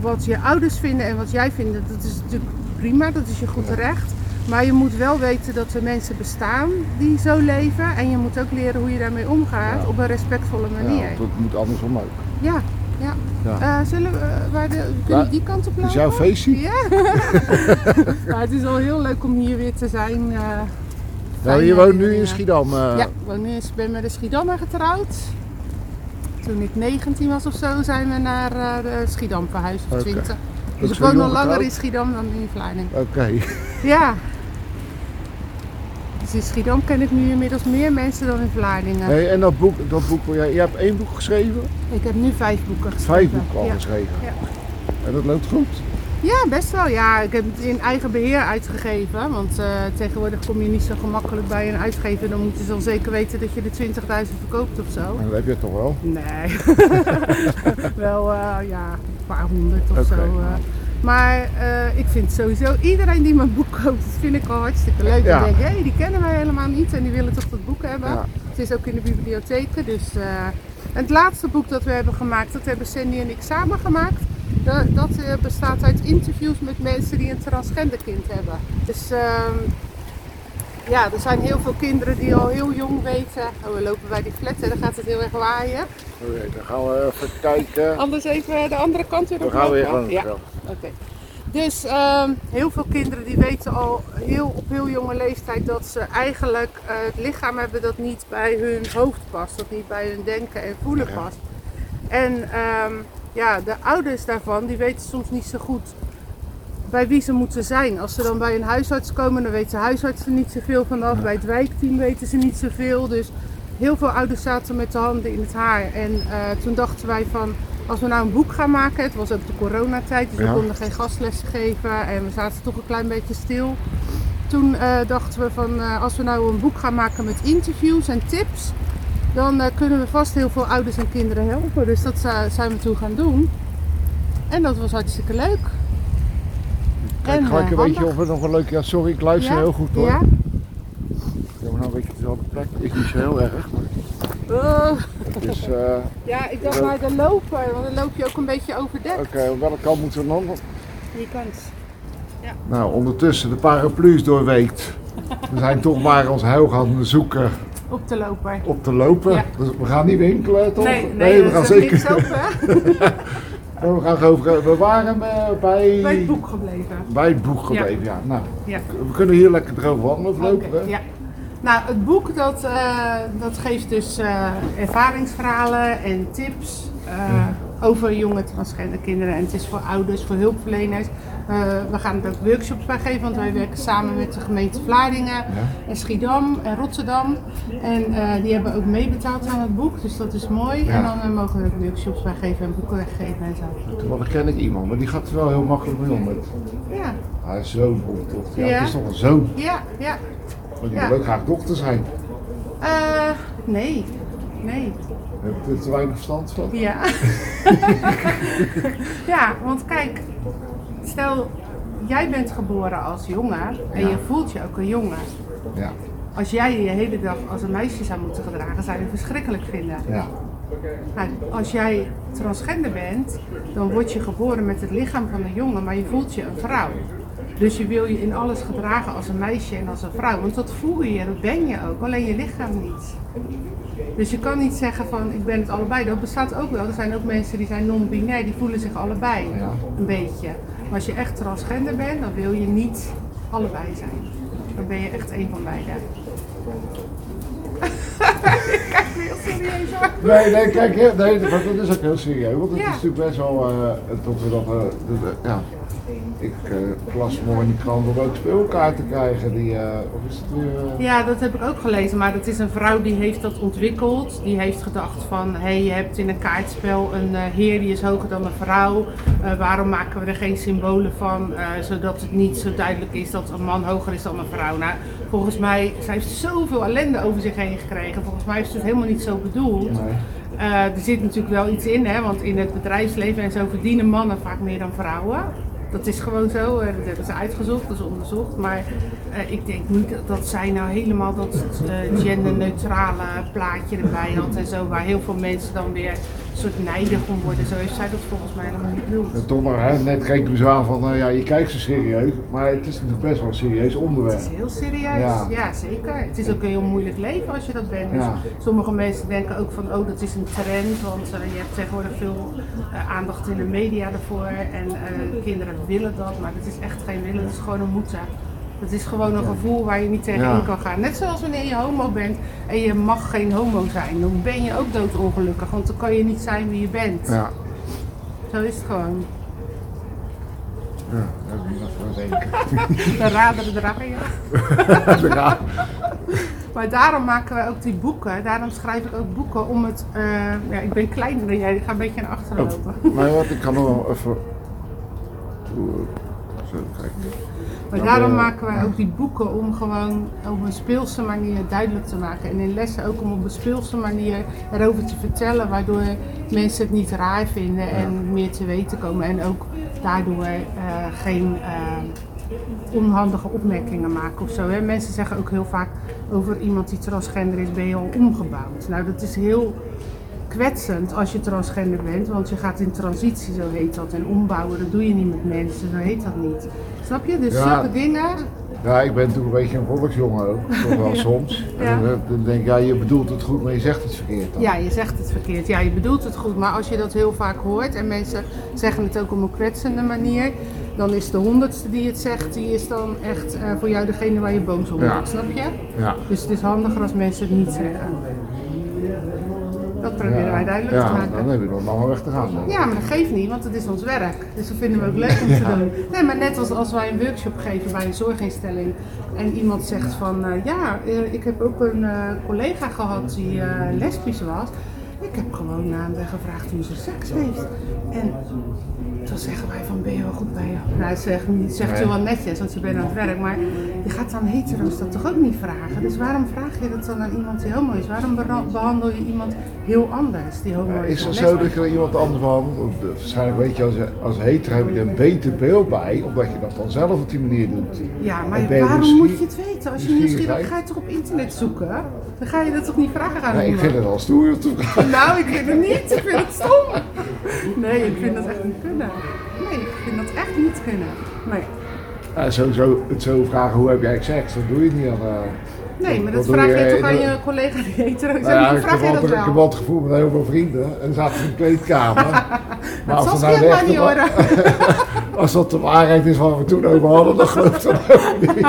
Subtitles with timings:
[0.00, 3.46] wat je ouders vinden en wat jij vindt, dat is natuurlijk prima, dat is je
[3.46, 4.12] goed recht.
[4.48, 6.68] Maar je moet wel weten dat er mensen bestaan
[6.98, 7.96] die zo leven.
[7.96, 9.88] En je moet ook leren hoe je daarmee omgaat Ja.
[9.88, 11.02] op een respectvolle manier.
[11.10, 12.10] Ja, dat moet andersom ook.
[12.40, 12.54] Ja,
[12.98, 13.14] ja.
[13.44, 13.58] Ja.
[13.80, 14.18] Eh, zullen we
[14.52, 15.98] waar de, kunnen die kant op is lopen?
[15.98, 16.60] jouw feestje?
[16.60, 16.72] Ja.
[18.28, 20.32] Maar het is al heel leuk om hier weer te zijn.
[20.32, 20.40] eh,
[21.42, 22.26] Nou, je woont nu in.
[22.26, 22.70] Schiedam.
[22.74, 25.14] Ja, ik woon nu- ik ben met een Schiedammer getrouwd.
[26.46, 28.50] Toen ik 19 was of zo zijn we naar
[28.82, 30.02] de Schiedam verhuisd, of Oké.
[30.02, 30.26] 20.
[30.26, 30.36] Dat
[30.78, 32.88] Dus is ik woon al langer in Schiedam dan in Vlaardingen.
[32.92, 33.30] Oké.
[33.82, 34.14] Ja.
[36.32, 39.06] Dus in Schiedam ken ik nu inmiddels meer mensen dan in Vlaardingen.
[39.06, 41.62] Hey, en dat boek, dat boek, jij, je hebt één boek geschreven?
[41.90, 43.14] Ik heb nu vijf boeken geschreven.
[43.14, 43.72] Vijf boeken al ja.
[43.72, 44.12] geschreven.
[44.22, 44.32] Ja.
[45.06, 45.66] En dat loopt goed.
[46.20, 46.88] Ja, best wel.
[46.88, 49.32] Ja, ik heb het in eigen beheer uitgegeven.
[49.32, 52.28] Want eh, tegenwoordig kom je niet zo gemakkelijk bij een uitgever.
[52.28, 54.02] Dan moeten ze al zeker weten dat je de 20.000
[54.38, 55.00] verkoopt of zo.
[55.18, 55.96] En dat heb je toch wel.
[56.00, 56.56] Nee.
[58.06, 60.14] wel eh, ja, een paar honderd of zo.
[60.14, 60.54] eh.
[61.02, 65.02] Maar eh, ik vind sowieso, iedereen die mijn boek koopt, dat vind ik al hartstikke
[65.02, 65.24] leuk.
[65.24, 65.44] Ja.
[65.44, 68.08] Ik denk, hé, die kennen wij helemaal niet en die willen toch dat boek hebben.
[68.08, 68.26] Ja.
[68.48, 69.84] Het is ook in de bibliotheken.
[69.84, 70.48] Dus, eh,
[70.92, 74.20] het laatste boek dat we hebben gemaakt, dat hebben Sandy en ik samen gemaakt.
[74.64, 78.58] Dat, dat eh, bestaat uit interviews met mensen die een transgender kind hebben.
[78.86, 79.58] Dus ehm,
[80.88, 83.42] ja, er zijn heel veel kinderen die al heel jong weten.
[83.66, 85.84] Oh, we lopen bij die flat en dan gaat het heel erg waaien.
[86.26, 87.96] Oké, dan gaan we even kijken.
[87.98, 89.52] Anders even de andere kant weer Dan op.
[89.52, 90.24] gaan we weer gewoon Ja,
[90.66, 90.88] oké.
[91.52, 95.98] Dus ehm, heel veel kinderen die weten al heel, op heel jonge leeftijd dat ze
[96.00, 99.56] eigenlijk eh, het lichaam hebben dat niet bij hun hoofd past.
[99.56, 101.14] Dat niet bij hun denken en voelen Ja.
[101.14, 101.36] past.
[102.08, 102.92] En ehm,
[103.32, 105.88] ja, de ouders daarvan die weten soms niet zo goed
[106.90, 108.00] bij wie ze moeten zijn.
[108.00, 111.18] Als ze dan bij een huisarts komen, dan weten de huisartsen niet zoveel vanaf.
[111.20, 113.08] Bij het wijkteam weten ze niet zoveel.
[113.08, 113.30] Dus
[113.82, 115.92] heel veel ouders zaten met de handen in het haar.
[115.94, 117.52] En eh, toen dachten wij van,
[117.86, 120.52] als we nou een boek gaan maken, het was ook de coronatijd, dus Ja.
[120.52, 123.76] we konden geen gastlessen geven en we zaten toch een klein beetje stil.
[124.46, 128.08] Toen eh, dachten we van, eh, als we nou een boek gaan maken met interviews
[128.08, 128.72] en tips,
[129.34, 131.86] dan kunnen we vast heel veel ouders en kinderen helpen.
[131.86, 132.18] Dus dat
[132.50, 133.50] zijn we toen gaan doen.
[134.48, 135.58] En dat was hartstikke leuk.
[137.22, 138.70] Kijk En, gelijk eh, een beetje of er nog een leuk...
[138.70, 139.58] Ja, sorry, ik luister Ja?
[139.58, 140.06] heel goed hoor.
[140.06, 140.20] Ja,
[142.34, 142.66] nou plek.
[142.78, 143.68] Is niet zo heel erg.
[143.72, 143.82] Maar
[144.50, 144.90] Oh.
[145.36, 149.50] Oké, Ja, ik dacht maar de lopen, want dan loop je ook een beetje overdekt.
[149.50, 150.44] op welke kant moeten we dan?
[151.16, 151.54] Die kant.
[152.68, 154.92] Nou, ondertussen de paraplu's doorweekt.
[155.52, 157.50] We zijn toch maar ons heil gaan zoeken
[157.88, 158.60] Op de loper.
[158.64, 159.32] op te lopen.
[159.32, 159.44] Ja.
[159.58, 160.84] Dus we gaan niet winkelen, toch?
[160.84, 161.90] Nee, nee, we gaan zeker.
[161.92, 162.36] niks over.
[163.80, 166.96] We gaan gewoon, we waren eh, bij, Bij het boek gebleven.
[167.12, 168.04] bij het boek gebleven.
[168.04, 168.20] Ja.
[168.24, 168.78] Nou, Ja.
[168.88, 170.66] we kunnen hier lekker erover wandelen of lopen.
[170.66, 170.82] Oké, hè?
[170.88, 171.00] ja.
[171.62, 174.46] Nou, het boek dat, eh, dat geeft dus eh,
[174.78, 177.46] ervaringsverhalen en tips eh,
[177.80, 179.34] over jonge transgender kinderen.
[179.34, 181.06] En het is voor ouders, voor hulpverleners.
[181.90, 185.44] We gaan er ook workshops bij geven, want wij werken samen met de gemeente Vlaardingen
[185.88, 187.36] en Schiedam en Rotterdam.
[187.82, 188.04] En
[188.42, 190.84] die hebben ook meebetaald aan het boek, dus dat is mooi.
[190.84, 190.92] Ja.
[190.92, 193.96] En dan mogen we ook workshops bij geven en boeken weggeven en zo.
[193.98, 196.24] Toevallig ken ik iemand, maar die gaat er wel heel makkelijk mee om.
[196.24, 196.36] Met
[196.90, 198.62] Ja, zoon of dochter.
[198.64, 198.74] Ja, Ja.
[198.78, 199.48] het is toch een zoon.
[199.54, 200.16] ja, ja.
[200.82, 201.08] Die Ja.
[201.08, 202.04] wil ook graag dochter zijn.
[202.80, 203.30] Eh,
[203.64, 204.04] nee,
[204.62, 204.92] nee.
[205.42, 206.68] Heb er te weinig verstand van.
[206.72, 206.96] Ja.
[209.34, 210.20] ja, want kijk,
[211.04, 211.50] stel
[212.06, 214.08] jij bent geboren als jongen en Ja.
[214.08, 215.18] je voelt je ook een jongen.
[215.74, 215.90] Ja,
[216.34, 219.62] Als jij je hele dag als een meisje zou moeten gedragen, zou je het verschrikkelijk
[219.70, 219.96] vinden.
[220.08, 220.24] ja.
[221.14, 223.38] Nou, als jij transgender bent,
[223.74, 226.56] dan word je geboren met het lichaam van een jongen, maar je voelt je een
[226.58, 226.88] vrouw.
[227.62, 230.40] Dus je wil je in alles gedragen als een meisje en als een vrouw.
[230.40, 233.14] Want dat voel je, dat ben je ook, alleen je lichaam niet.
[234.16, 236.04] Dus je kan niet zeggen van ik ben het allebei.
[236.04, 236.86] Dat bestaat ook wel.
[236.86, 239.70] Er zijn ook mensen die zijn non-binair, die voelen zich allebei Ja.
[239.98, 240.48] een beetje.
[240.84, 243.08] Maar als je echt transgender bent, dan wil je niet
[243.50, 244.10] allebei zijn.
[244.76, 245.90] Dan ben je echt een van beide.
[248.92, 249.90] Kijk heel serieus.
[250.22, 252.54] Nee, nee, kijk, nee, maar dat is ook heel serieus.
[252.58, 252.86] Want het Ja.
[252.86, 253.86] is natuurlijk best wel eh,
[254.24, 255.60] dat we dat, eh, dat, eh, ja.
[256.42, 256.76] Ik eh,
[257.18, 259.54] las morgen in de krant om ook speelkaarten krijgen.
[259.54, 260.76] Die, eh, of is het weer...
[260.98, 262.18] eh, Ja, dat heb ik ook gelezen.
[262.18, 264.40] Maar dat is een vrouw die heeft dat ontwikkeld.
[264.44, 268.02] Die heeft gedacht van, hé, hey, je hebt in een kaartspel een heer die is
[268.02, 269.06] hoger dan een vrouw.
[269.58, 273.64] Waarom maken we er geen symbolen van, zodat het niet zo duidelijk is dat een
[273.64, 274.76] man hoger is dan een vrouw?
[274.76, 274.92] Nou,
[275.28, 278.22] volgens mij, zij heeft zoveel ellende over zich heen gekregen.
[278.22, 279.90] Volgens mij is het helemaal niet zo bedoeld.
[279.92, 280.12] Nee.
[280.58, 284.38] Er zit natuurlijk wel iets in, hè, want in het bedrijfsleven en zo verdienen mannen
[284.42, 285.44] vaak meer dan vrouwen.
[285.92, 288.56] Dat is gewoon zo, eh, dat hebben ze uitgezocht, dat is onderzocht.
[288.56, 288.84] Maar
[289.32, 291.54] eh, ik denk niet dat, zij nou helemaal dat
[291.86, 296.16] eh, genderneutrale plaatje erbij had en zo, waar heel veel mensen dan weer
[296.54, 297.66] soort nijdig om worden.
[297.66, 299.34] Zo heeft zij dat volgens mij helemaal niet bedoeld.
[299.34, 301.78] En toch maar, hè, net keek u zo aan van, nou ja, je kijkt zo
[301.78, 302.32] serieus.
[302.50, 304.38] Maar het is natuurlijk best wel een serieus onderwerp.
[304.38, 305.46] Het is heel serieus, Ja.
[305.50, 305.72] ja.
[305.72, 306.16] zeker.
[306.16, 308.10] Het is ook een heel moeilijk leven als je dat bent.
[308.12, 308.34] Dus Ja.
[308.58, 312.12] sommige mensen denken ook van, oh dat is een trend, want eh, je hebt tegenwoordig
[312.18, 312.52] veel
[312.92, 317.02] eh, aandacht in de media ervoor en eh, kinderen willen dat, maar het is echt
[317.06, 318.18] geen willen, het is gewoon een moeten.
[318.82, 321.00] Het is gewoon een gevoel waar je niet tegenin kan gaan.
[321.00, 324.78] Net zoals wanneer je homo bent en je mag geen homo zijn, dan ben je
[324.78, 327.28] ook doodongelukkig, want dan kan je niet zijn wie je bent.
[327.28, 327.50] Ja,
[328.52, 329.24] Zo is het gewoon.
[331.12, 332.48] ja dat is wel zeker.
[333.18, 334.18] De raderen draaien.
[335.34, 335.58] Ja.
[336.74, 338.44] Maar daarom maken we ook die boeken.
[338.44, 340.04] Daarom schrijf ik ook boeken om het.
[340.12, 340.22] eh,
[340.70, 343.14] ja, ik ben kleiner dan jij, ik ga een beetje naar achteren lopen.
[343.14, 344.36] Maar wat, ik kan nog wel even...
[347.92, 352.06] Maar daarom je- maken wij ook die boeken om gewoon op een speelse manier duidelijk
[352.06, 352.50] te maken.
[352.50, 356.02] En in lessen ook om op een speelse manier erover te vertellen, waardoor
[356.50, 359.26] mensen het niet raar vinden en meer te weten komen.
[359.26, 359.66] En ook
[360.02, 360.60] daardoor eh,
[361.12, 361.96] geen eh,
[362.90, 364.68] onhandige opmerkingen maken of zo.
[364.68, 364.80] Hè.
[364.80, 365.88] Mensen zeggen ook heel vaak
[366.32, 368.88] over iemand die transgender is, ben je al omgebouwd.
[368.88, 369.74] Nou, dat is heel
[370.48, 374.12] kwetsend als je transgender bent, want je gaat in transitie, zo heet dat.
[374.12, 376.68] En ombouwen, dat doe je niet met mensen, zo heet dat niet.
[377.12, 377.38] Snap je?
[377.38, 377.74] Dus Ja.
[377.80, 378.22] zulke dingen.
[378.84, 381.64] Ja, ik ben natuurlijk een beetje een volksjongen ook, toch wel soms.
[381.78, 381.98] En Ja.
[382.28, 384.62] dan, denk ik, ja, je bedoelt het goed, maar je zegt het verkeerd dan.
[384.62, 385.66] Ja, je zegt het verkeerd.
[385.66, 386.56] Ja, je bedoelt het goed.
[386.56, 388.44] Maar als je dat heel vaak hoort en mensen
[388.74, 390.50] zeggen het ook op een kwetsende manier,
[390.96, 394.40] dan is de honderdste die het zegt, die is dan echt eh, voor jou degene
[394.40, 395.24] waar je boos om Ja.
[395.24, 395.62] Snap je?
[395.98, 396.14] Ja.
[396.28, 398.08] Dus het is handiger als mensen het niet zeggen.
[400.02, 401.32] Dat proberen wij duidelijk te Ja, maken.
[401.36, 402.54] dan heb je nog lange weg te gaan.
[402.54, 402.68] dan.
[402.68, 404.46] Ja, maar dat geeft niet, want het is ons werk.
[404.54, 405.90] Dus dat vinden we ook leuk om te doen.
[406.12, 408.94] Nee, maar net als als wij een workshop geven bij een zorginstelling
[409.36, 413.60] en iemand zegt van eh, ja, eh, ik heb ook een eh, collega gehad die
[413.98, 414.68] lesbisch was.
[415.20, 417.66] Ik heb gewoon aan haar gevraagd hoe ze seks heeft.
[418.10, 418.32] En
[419.32, 420.98] dan zeggen wij van ben je wel goed bij je?
[420.98, 423.38] Nou, zegt, zegt ze wel netjes, want je bent aan het werk.
[423.38, 423.58] Maar
[424.04, 426.02] je gaat aan hetero's dat toch ook niet vragen?
[426.02, 428.06] Dus waarom vraag je dat dan aan iemand die homo is?
[428.06, 428.34] Waarom
[428.72, 431.18] behandel je iemand heel anders die homo Ja, is?
[431.18, 432.78] Is het zo dat je iemand anders behandelt?
[432.78, 436.22] Of, eh, Waarschijnlijk weet je, als, als hetero heb je er een beter beeld bij,
[436.24, 438.00] omdat je dat dan zelf op die manier doet.
[438.20, 439.92] Ja, maar waarom moet je het weten?
[439.92, 441.88] Als je nieuwsgierig ga je toch op internet zoeken?
[442.38, 443.80] Dan ga je dat toch niet vragen aan Nee, ik iemand?
[443.86, 444.56] vind het wel stoer.
[445.10, 446.10] Nou, ik vind het niet.
[446.16, 447.02] Ik vind het stom.
[447.76, 449.10] Nee, ik vind dat echt niet kunnen.
[449.70, 451.08] Nee, ik vind dat echt niet kunnen.
[451.50, 451.62] Nee.
[452.36, 454.54] Ja, sowieso het zo vragen, hoe heb jij seks?
[454.54, 455.26] Dat doe je niet aan.
[455.26, 455.34] eh,
[455.96, 458.44] Nee, maar dat doe vraag je je- toch aan dat- je collega die hetero Nou
[458.44, 458.60] zijn?
[458.74, 459.62] ja, vraag je dat altijd, ik heb wel?
[459.62, 462.24] altijd het gevoel met heel veel vrienden en zaten in de kleedkamer.
[463.06, 464.30] maar Dat als, zal het nou helemaal niet horen.
[465.42, 468.40] als dat de waarheid is waar we toen over hadden, dan geloof ik dat ook
[468.40, 468.66] niet.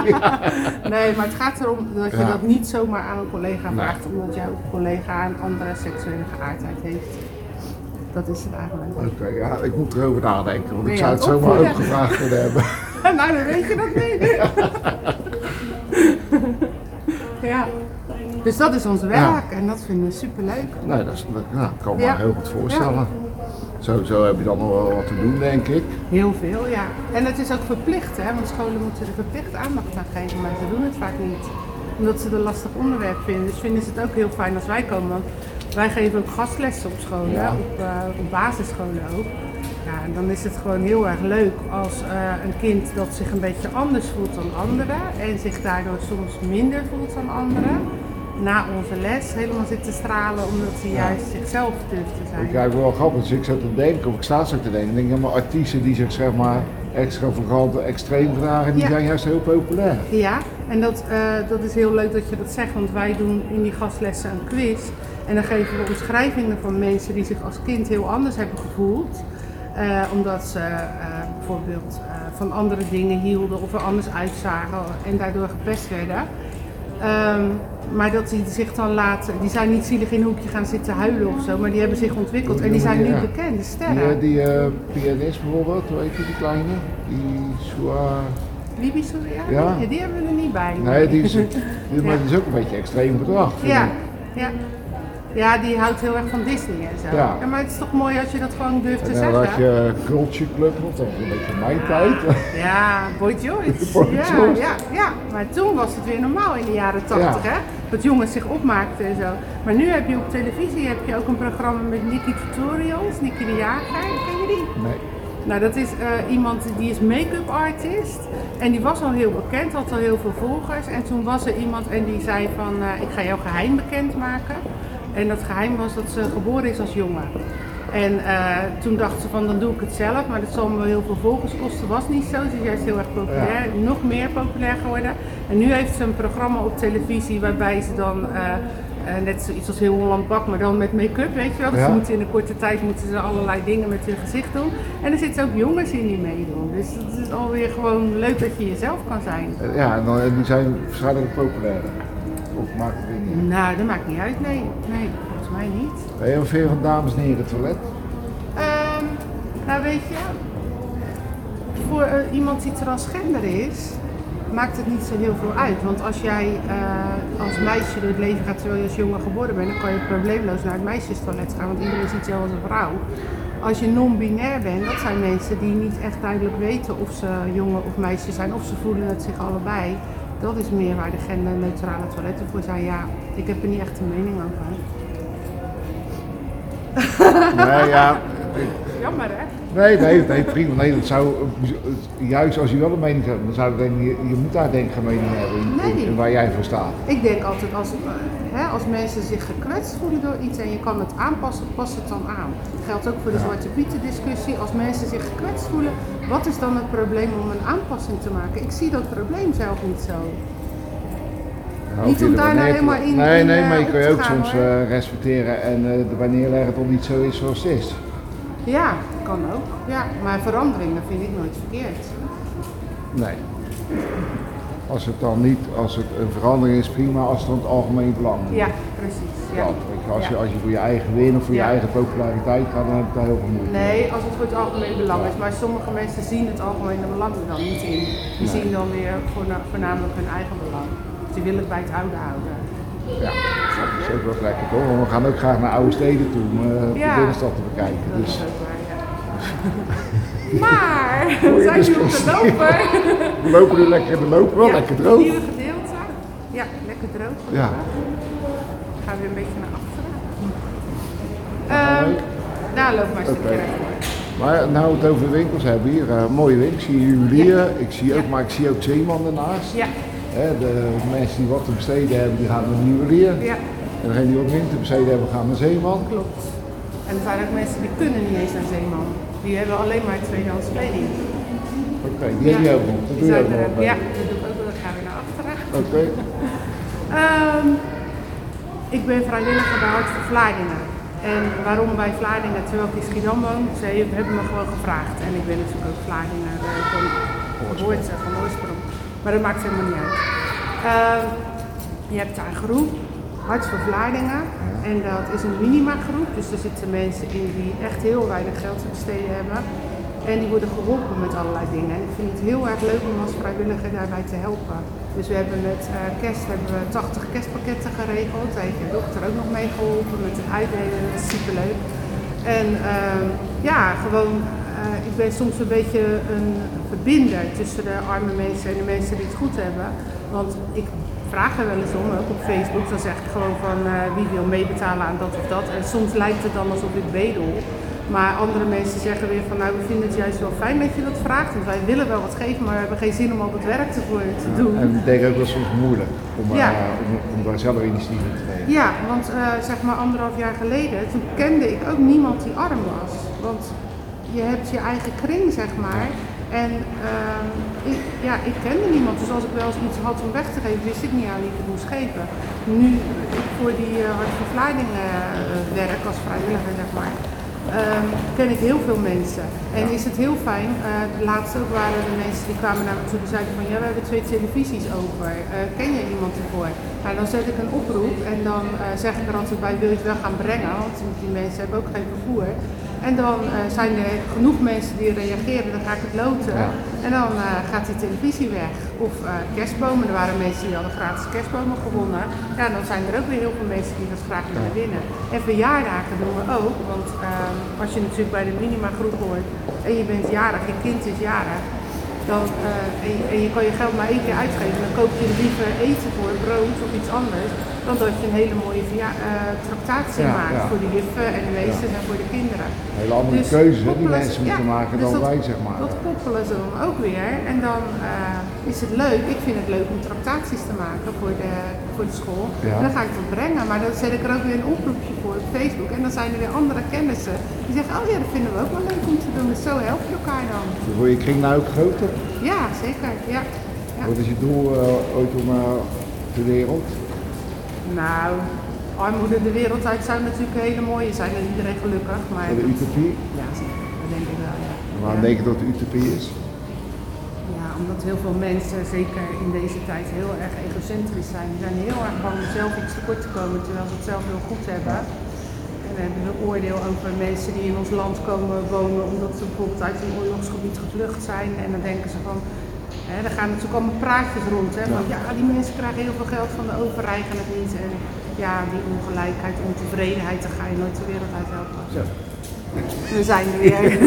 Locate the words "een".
3.18-3.30, 5.26-5.42, 32.34-32.42, 42.46-42.54, 43.32-43.40, 64.32-64.48, 80.20-80.26, 92.46-92.52, 101.24-101.30, 111.28-111.38, 136.04-136.16, 142.20-142.32, 156.36-156.46, 172.52-172.66, 184.00-184.08, 192.92-193.00, 207.56-207.66, 226.20-226.32, 259.30-259.34, 263.28-263.58, 302.52-302.62, 305.48-305.58, 325.60-325.74, 326.36-326.50, 377.60-377.76, 408.28-408.40, 424.62-424.72, 440.56-440.70, 456.28-456.40, 460.02-460.18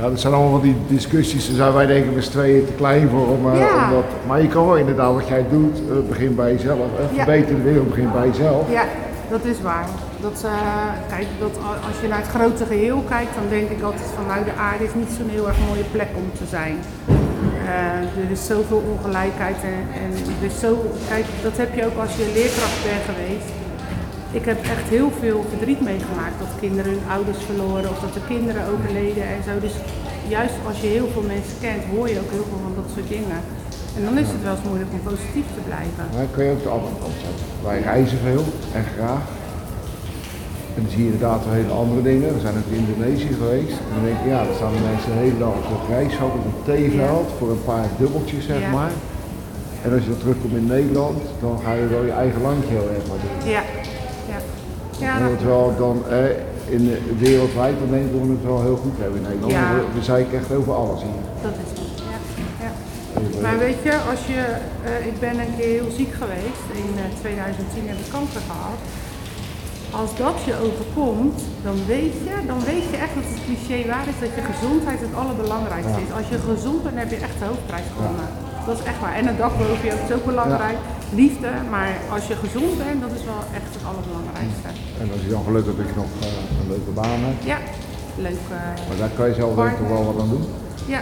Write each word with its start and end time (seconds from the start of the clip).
Ja, 0.00 0.08
dat 0.08 0.20
zijn 0.20 0.34
allemaal 0.34 0.60
die 0.60 0.76
discussies. 0.88 1.46
Daar 1.46 1.56
zijn 1.56 1.72
wij 1.72 1.86
denk 1.86 2.04
ik 2.04 2.14
met 2.14 2.24
z'n 2.24 2.30
tweeën 2.30 2.66
te 2.66 2.72
klein 2.72 3.08
voor. 3.08 3.26
Om, 3.28 3.46
uh, 3.46 3.58
Ja. 3.58 3.84
om 3.84 3.90
dat, 3.94 4.04
maar 4.26 4.42
je 4.42 4.48
kan 4.48 4.66
wel 4.66 4.76
inderdaad 4.76 5.14
wat 5.14 5.28
jij 5.28 5.44
doet, 5.50 5.78
uh, 5.78 6.08
begin 6.08 6.34
bij 6.34 6.52
jezelf. 6.52 6.78
Verbeter 7.14 7.54
de 7.56 7.62
wereld, 7.62 7.88
begin 7.88 8.12
bij 8.12 8.26
jezelf. 8.26 8.70
Ja, 8.70 8.84
dat 9.30 9.44
is 9.44 9.60
waar. 9.62 9.84
Dat, 10.20 10.44
eh, 10.44 10.92
kijk, 11.08 11.26
dat, 11.38 11.54
als 11.88 12.00
je 12.02 12.08
naar 12.08 12.24
het 12.24 12.34
grote 12.36 12.64
geheel 12.64 13.00
kijkt, 13.14 13.34
dan 13.34 13.48
denk 13.48 13.68
ik 13.70 13.82
altijd 13.82 14.10
van 14.18 14.26
nou 14.26 14.44
de 14.44 14.56
aarde 14.68 14.84
is 14.84 14.94
niet 14.94 15.12
zo'n 15.16 15.28
heel 15.36 15.48
erg 15.48 15.58
mooie 15.68 15.88
plek 15.96 16.10
om 16.14 16.28
te 16.40 16.46
zijn. 16.56 16.76
Eh, 17.72 18.22
er 18.22 18.30
is 18.36 18.46
zoveel 18.46 18.82
ongelijkheid 18.94 19.56
en, 19.74 19.80
en 20.02 20.10
is 20.48 20.60
zo, 20.60 20.70
kijk, 21.08 21.26
dat 21.42 21.56
heb 21.56 21.74
je 21.74 21.86
ook 21.86 21.98
als 22.04 22.14
je 22.16 22.32
leerkracht 22.34 22.80
bent 22.88 23.04
geweest. 23.10 23.50
Ik 24.38 24.44
heb 24.50 24.58
echt 24.74 24.86
heel 24.96 25.10
veel 25.20 25.44
verdriet 25.52 25.80
meegemaakt 25.80 26.38
dat 26.38 26.60
kinderen 26.60 26.92
hun 26.92 27.10
ouders 27.16 27.40
verloren 27.48 27.90
of 27.90 27.98
dat 28.00 28.14
de 28.14 28.24
kinderen 28.32 28.62
overleden 28.72 29.24
en 29.34 29.42
zo. 29.48 29.52
Dus 29.66 29.76
juist 30.36 30.56
als 30.66 30.80
je 30.80 30.86
heel 30.96 31.08
veel 31.14 31.26
mensen 31.34 31.56
kent, 31.60 31.82
hoor 31.94 32.08
je 32.12 32.18
ook 32.22 32.32
heel 32.36 32.46
veel 32.50 32.62
van 32.66 32.74
dat 32.80 32.88
soort 32.94 33.08
dingen. 33.16 33.40
En 33.96 34.02
dan 34.06 34.18
is 34.22 34.28
het 34.34 34.42
wel 34.42 34.54
eens 34.56 34.68
moeilijk 34.68 34.92
om 34.92 35.02
positief 35.12 35.48
te 35.56 35.62
blijven. 35.70 36.04
Maar 36.14 36.30
kun 36.34 36.44
je 36.44 36.50
ook 36.50 36.62
de 36.68 36.74
andere 36.78 36.96
kant 37.02 37.16
zetten. 37.26 37.46
Wij 37.68 37.80
reizen 37.90 38.18
veel 38.28 38.44
en 38.78 38.84
graag. 38.94 39.24
En 40.80 40.86
dan 40.86 40.94
zie 40.94 41.04
je 41.06 41.12
inderdaad 41.12 41.44
wel 41.44 41.54
hele 41.62 41.76
andere 41.82 42.02
dingen. 42.02 42.28
We 42.36 42.40
zijn 42.46 42.54
ook 42.60 42.70
in 42.72 42.84
Indonesië 42.86 43.32
geweest. 43.42 43.76
En 43.86 43.92
dan 43.94 44.04
denk 44.08 44.18
je, 44.24 44.28
ja, 44.34 44.40
dan 44.46 44.54
staan 44.60 44.74
de 44.78 44.84
mensen 44.90 45.10
de 45.12 45.20
hele 45.24 45.38
dag 45.46 45.54
op 45.74 45.80
het 45.80 45.88
reisveld, 45.96 46.32
op 46.38 46.44
een 46.48 46.62
theeveld, 46.70 47.28
voor 47.38 47.50
een 47.56 47.64
paar 47.72 47.86
dubbeltjes, 48.02 48.44
zeg 48.52 48.60
Ja. 48.60 48.70
maar. 48.78 48.92
En 49.84 49.88
als 49.94 50.02
je 50.04 50.10
dan 50.14 50.22
terugkomt 50.24 50.54
in 50.62 50.68
Nederland, 50.76 51.18
dan 51.44 51.54
ga 51.64 51.72
je 51.80 51.86
wel 51.94 52.04
je 52.10 52.16
eigen 52.24 52.40
landje 52.48 52.72
heel 52.78 52.88
erg 52.96 53.04
wat 53.12 53.20
doen. 53.24 53.36
Ja, 53.56 53.62
ja. 54.32 54.38
ja 55.04 55.12
En 55.16 55.22
dat 55.22 55.32
dat 55.38 55.42
wel 55.54 55.66
dan 55.84 55.96
eh, 56.18 56.74
in 56.76 56.82
de, 56.88 56.96
wereldwijd, 57.24 57.74
dan 57.82 57.90
denk 57.94 58.04
ik 58.06 58.12
dat 58.16 58.22
we 58.26 58.32
het 58.38 58.50
wel 58.52 58.62
heel 58.68 58.80
goed 58.84 58.96
hebben 59.02 59.18
in 59.20 59.26
Nederland. 59.28 59.52
Ja. 59.52 59.66
We, 59.74 59.80
we 59.98 60.02
zeiken 60.12 60.34
echt 60.40 60.50
over 60.58 60.72
alles 60.82 61.00
hier. 61.08 61.22
Dat 61.46 61.56
is 61.62 61.70
het, 61.72 61.80
ja. 62.12 62.18
ja. 62.64 62.70
Maar 63.44 63.58
weet 63.66 63.80
je, 63.86 63.94
als 64.12 64.22
je, 64.32 64.42
eh, 64.88 65.10
ik 65.10 65.16
ben 65.24 65.34
een 65.42 65.54
keer 65.56 65.72
heel 65.78 65.90
ziek 66.00 66.12
geweest. 66.22 66.64
In 66.84 66.92
eh, 67.04 67.04
2010 67.20 67.88
heb 67.92 67.98
ik 68.04 68.08
kanker 68.16 68.42
gehad. 68.50 68.80
Als 70.02 70.10
dat 70.24 70.36
je 70.48 70.54
overkomt, 70.66 71.38
dan 71.66 71.76
weet 71.94 72.16
je, 72.26 72.34
dan 72.52 72.60
weet 72.70 72.86
je 72.92 72.96
echt 73.04 73.14
dat 73.18 73.26
het 73.32 73.40
cliché 73.46 73.78
waar 73.92 74.06
is 74.12 74.18
dat 74.24 74.32
je 74.38 74.42
gezondheid 74.52 75.00
het 75.06 75.14
allerbelangrijkste 75.20 75.98
Ja. 76.00 76.04
is. 76.06 76.12
Als 76.18 76.28
je 76.32 76.38
gezond 76.52 76.80
bent, 76.84 76.96
heb 77.02 77.10
je 77.16 77.20
echt 77.28 77.38
de 77.42 77.46
hoofdprijs 77.50 77.88
gewonnen. 77.96 78.28
Dat 78.66 78.74
is 78.78 78.84
echt 78.90 79.00
waar. 79.04 79.14
En 79.20 79.24
een 79.30 79.40
dak 79.44 79.54
boven 79.58 79.84
je 79.88 79.94
is 80.06 80.12
ook 80.16 80.26
belangrijk. 80.32 80.78
Liefde, 81.22 81.50
maar 81.74 81.90
als 82.14 82.24
je 82.30 82.34
gezond 82.44 82.72
bent, 82.84 82.98
dat 83.06 83.12
is 83.18 83.24
wel 83.32 83.42
echt 83.58 83.70
het 83.76 83.84
allerbelangrijkste. 83.90 84.68
En 85.02 85.06
als 85.14 85.22
je 85.24 85.30
dan 85.34 85.42
gelukkig 85.48 85.72
hebt 85.76 85.80
dat 85.82 85.88
je 85.92 85.98
nog 86.02 86.12
eh, 86.26 86.58
een 86.60 86.68
leuke 86.74 86.92
baan 87.00 87.20
hebt. 87.28 87.42
Ja, 87.52 87.58
leuk. 88.26 88.42
eh, 88.50 88.86
Maar 88.88 88.98
daar 89.02 89.14
kan 89.18 89.26
je 89.30 89.34
zelf 89.42 89.52
ik 89.72 89.76
toch 89.82 89.92
wel 89.96 90.04
wat 90.10 90.18
aan 90.22 90.32
doen. 90.34 90.44
Ja, 90.94 91.00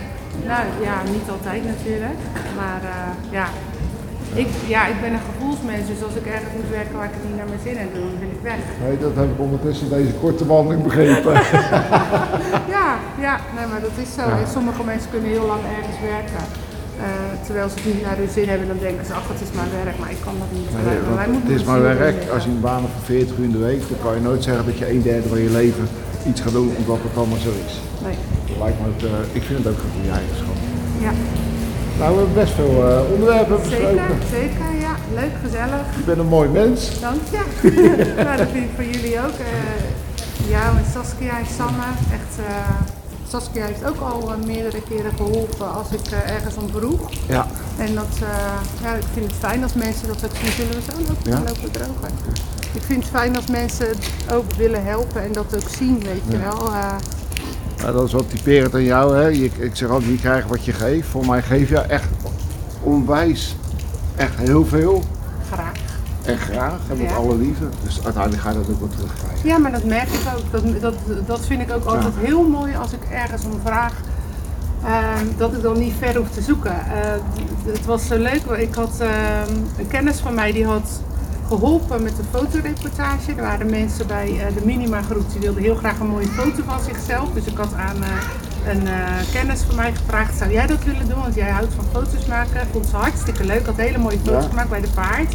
nou 0.51 0.64
ja, 0.88 0.96
niet 1.14 1.27
altijd 1.37 1.62
natuurlijk. 1.74 2.20
Maar 2.61 2.81
eh, 2.96 3.12
ja. 3.38 3.46
Ik, 4.42 4.51
ja, 4.74 4.83
ik 4.92 4.98
ben 5.05 5.12
een 5.16 5.27
gevoelsmens, 5.31 5.85
dus 5.92 6.01
als 6.09 6.16
ik 6.20 6.27
ergens 6.37 6.53
moet 6.59 6.70
werken 6.79 6.94
waar 6.98 7.09
ik 7.11 7.16
het 7.18 7.24
niet 7.29 7.38
naar 7.40 7.51
mijn 7.53 7.64
zin 7.68 7.77
heb, 7.83 7.90
dan 7.94 8.03
wil 8.22 8.33
ik 8.37 8.42
weg. 8.53 8.62
Nee, 8.85 8.96
dat 9.07 9.14
heb 9.20 9.29
ik 9.35 9.40
ondertussen 9.48 9.88
deze 9.98 10.14
korte 10.22 10.44
wandeling 10.53 10.83
begrepen. 10.88 11.35
Ja, 12.77 12.88
ja, 13.27 13.35
nee, 13.57 13.66
maar 13.72 13.83
dat 13.88 13.96
is 14.05 14.11
zo. 14.18 14.24
En 14.42 14.48
sommige 14.57 14.83
mensen 14.92 15.11
kunnen 15.14 15.31
heel 15.37 15.46
lang 15.53 15.62
ergens 15.79 16.01
werken. 16.14 16.44
Eh, 17.07 17.07
terwijl 17.46 17.68
ze 17.68 17.74
het 17.79 17.87
niet 17.94 18.03
naar 18.09 18.16
hun 18.22 18.33
zin 18.38 18.48
hebben, 18.53 18.66
dan 18.72 18.81
denken 18.87 19.05
ze, 19.07 19.12
ach 19.18 19.29
het 19.35 19.40
is 19.46 19.53
maar 19.59 19.70
werk, 19.85 19.98
maar 20.03 20.11
ik 20.16 20.22
kan 20.27 20.37
dat 20.42 20.51
niet. 20.59 20.70
Nee, 20.87 21.40
het 21.44 21.55
is 21.59 21.64
maar 21.70 21.83
werk. 21.83 22.18
Als 22.35 22.44
je 22.44 22.51
een 22.51 22.66
baan 22.68 22.83
hebt 22.85 22.94
van 22.98 23.05
40 23.05 23.37
uur 23.38 23.44
in 23.51 23.57
de 23.59 23.64
week, 23.70 23.83
dan 23.90 23.98
kan 24.05 24.14
je 24.14 24.20
nooit 24.20 24.42
zeggen 24.48 24.64
dat 24.70 24.79
je 24.79 24.90
een 24.90 25.03
derde 25.03 25.29
van 25.29 25.40
je 25.46 25.51
leven 25.61 25.85
iets 26.31 26.40
gaat 26.40 26.57
doen 26.59 26.70
omdat 26.81 26.98
het 27.07 27.16
allemaal 27.20 27.42
zo 27.48 27.53
is. 27.66 27.74
Nee. 28.07 28.16
Lijkt 28.62 28.79
me 28.81 28.88
eh, 29.07 29.37
ik 29.38 29.42
vind 29.48 29.59
het 29.59 29.68
ook 29.72 29.81
een 29.85 29.94
goede 29.96 30.12
eigenschap. 30.20 30.57
Ja, 31.07 31.12
Nou, 31.98 32.11
we 32.14 32.18
hebben 32.18 32.34
best 32.34 32.52
veel 32.54 32.88
eh, 32.90 33.12
onderwerpen 33.12 33.58
zeker, 33.68 33.78
besproken. 33.94 34.26
zeker, 34.30 34.68
ja. 34.80 34.94
Leuk, 35.14 35.32
gezellig. 35.44 35.84
Je 35.96 36.02
bent 36.06 36.18
een 36.18 36.26
mooi 36.26 36.48
mens. 36.48 37.00
Dank 37.00 37.20
je. 37.30 37.42
nou, 38.24 38.37
dat 38.37 38.48
vind 38.52 38.64
ik 38.64 38.70
voor 38.74 38.84
jullie 38.84 39.18
ook. 39.18 39.38
eh 39.38 39.96
jou 40.48 40.76
en 40.76 40.84
Saskia 40.94 41.38
en 41.38 41.46
Sanne. 41.56 41.88
Echt, 42.18 42.46
eh, 42.46 42.54
Saskia 43.28 43.64
heeft 43.64 43.84
ook 43.84 44.00
al 44.00 44.34
meerdere 44.46 44.82
keren 44.88 45.12
geholpen 45.16 45.72
als 45.74 45.87
ik 45.90 46.06
ergens 46.26 46.54
om 46.56 46.68
vroeg. 46.74 47.11
Ja. 47.26 47.46
En 47.78 47.94
dat, 47.94 48.12
ja, 48.82 48.94
ik 48.94 49.04
vind 49.12 49.26
het 49.26 49.34
fijn 49.40 49.62
als 49.62 49.72
mensen 49.74 50.06
dat 50.08 50.24
ook 50.24 50.37
zien. 50.42 50.52
Zullen 50.52 50.74
we 50.74 50.82
zo 50.90 50.96
lopen, 51.08 51.30
Ja. 51.30 51.38
lopen 51.38 51.70
drogen? 51.70 52.11
Ik 52.72 52.82
vind 52.82 53.02
het 53.02 53.11
fijn 53.12 53.37
als 53.37 53.46
mensen 53.46 53.87
het 53.88 54.32
ook 54.32 54.52
willen 54.52 54.84
helpen 54.84 55.22
en 55.22 55.32
dat 55.32 55.54
ook 55.56 55.68
zien, 55.78 56.02
weet 56.04 56.22
je 56.28 56.38
wel. 56.38 56.70
Nou, 57.81 57.93
dat 57.93 58.05
is 58.07 58.12
wat 58.12 58.31
typerend 58.31 58.75
aan 58.75 58.83
jou. 58.85 59.17
Hè? 59.17 59.27
Je, 59.27 59.51
ik 59.59 59.71
zeg 59.77 59.88
altijd, 59.88 60.11
je 60.11 60.19
krijgt 60.19 60.49
wat 60.49 60.64
je 60.64 60.73
geeft. 60.73 61.09
Voor 61.09 61.27
mij 61.27 61.43
geef 61.43 61.69
je 61.69 61.79
echt 61.79 62.09
onwijs 62.83 63.57
echt 64.17 64.37
heel 64.37 64.67
veel. 64.67 65.03
graag. 65.53 65.73
En 66.23 66.38
graag 66.38 66.79
en 66.91 66.97
met 66.99 67.09
Ja. 67.11 67.14
alle 67.17 67.37
liefde. 67.37 67.64
Dus 67.85 68.05
uiteindelijk 68.05 68.43
ga 68.43 68.51
je 68.51 68.57
dat 68.57 68.69
ook 68.71 68.79
wel 68.79 68.88
terugkrijgen. 68.88 69.49
Ja, 69.49 69.59
maar 69.59 69.73
dat 69.73 69.85
merk 69.85 70.09
ik 70.09 70.21
ook. 70.37 70.43
Dat, 70.53 70.81
dat, 70.81 70.95
dat 71.27 71.47
vind 71.47 71.61
ik 71.61 71.73
ook 71.73 71.85
altijd 71.85 72.14
heel 72.19 72.49
mooi 72.49 72.75
als 72.77 72.93
ik 72.93 73.01
ergens 73.12 73.45
om 73.45 73.61
vraag. 73.64 73.93
ehm, 74.85 75.25
dat 75.37 75.53
ik 75.53 75.62
dan 75.62 75.79
niet 75.79 75.93
ver 75.99 76.17
hoef 76.17 76.29
te 76.31 76.43
zoeken. 76.43 76.71
Eh, 76.73 77.12
het 77.67 77.85
was 77.87 78.07
zo 78.07 78.17
leuk. 78.19 78.41
want 78.47 78.59
Ik 78.61 78.75
had 78.75 78.97
ehm, 79.01 79.53
een 79.79 79.88
kennis 79.88 80.19
van 80.19 80.35
mij 80.35 80.53
die 80.53 80.67
had 80.67 81.01
geholpen 81.48 82.02
met 82.02 82.16
de 82.16 82.22
fotoreportage. 82.30 83.30
Er 83.37 83.42
waren 83.42 83.70
mensen 83.70 84.06
bij 84.06 84.28
eh, 84.40 84.54
de 84.54 84.61
Minima 84.66 85.02
groep 85.02 85.30
die 85.32 85.40
wilden 85.40 85.62
heel 85.62 85.74
graag 85.74 85.98
een 85.98 86.06
mooie 86.06 86.26
foto 86.26 86.62
van 86.66 86.80
zichzelf. 86.80 87.30
Dus 87.32 87.44
ik 87.44 87.56
had 87.56 87.74
aan 87.74 88.02
eh, 88.02 88.08
een 88.72 88.87
eh, 88.87 88.92
kennis 89.32 89.61
van 89.62 89.74
mij 89.74 89.92
gevraagd, 89.94 90.38
zou 90.38 90.52
jij 90.52 90.66
dat 90.66 90.84
willen 90.84 91.08
doen? 91.08 91.20
Want 91.20 91.34
jij 91.34 91.50
houdt 91.50 91.74
van 91.74 91.84
foto's 91.92 92.26
maken. 92.26 92.66
Vond 92.72 92.87
ze 92.87 92.96
hartstikke 92.96 93.44
leuk. 93.44 93.66
Had 93.66 93.76
hele 93.76 93.98
mooie 93.98 94.18
foto's 94.18 94.42
Ja. 94.42 94.48
gemaakt 94.48 94.68
bij 94.68 94.80
de 94.80 94.88
paard. 94.94 95.34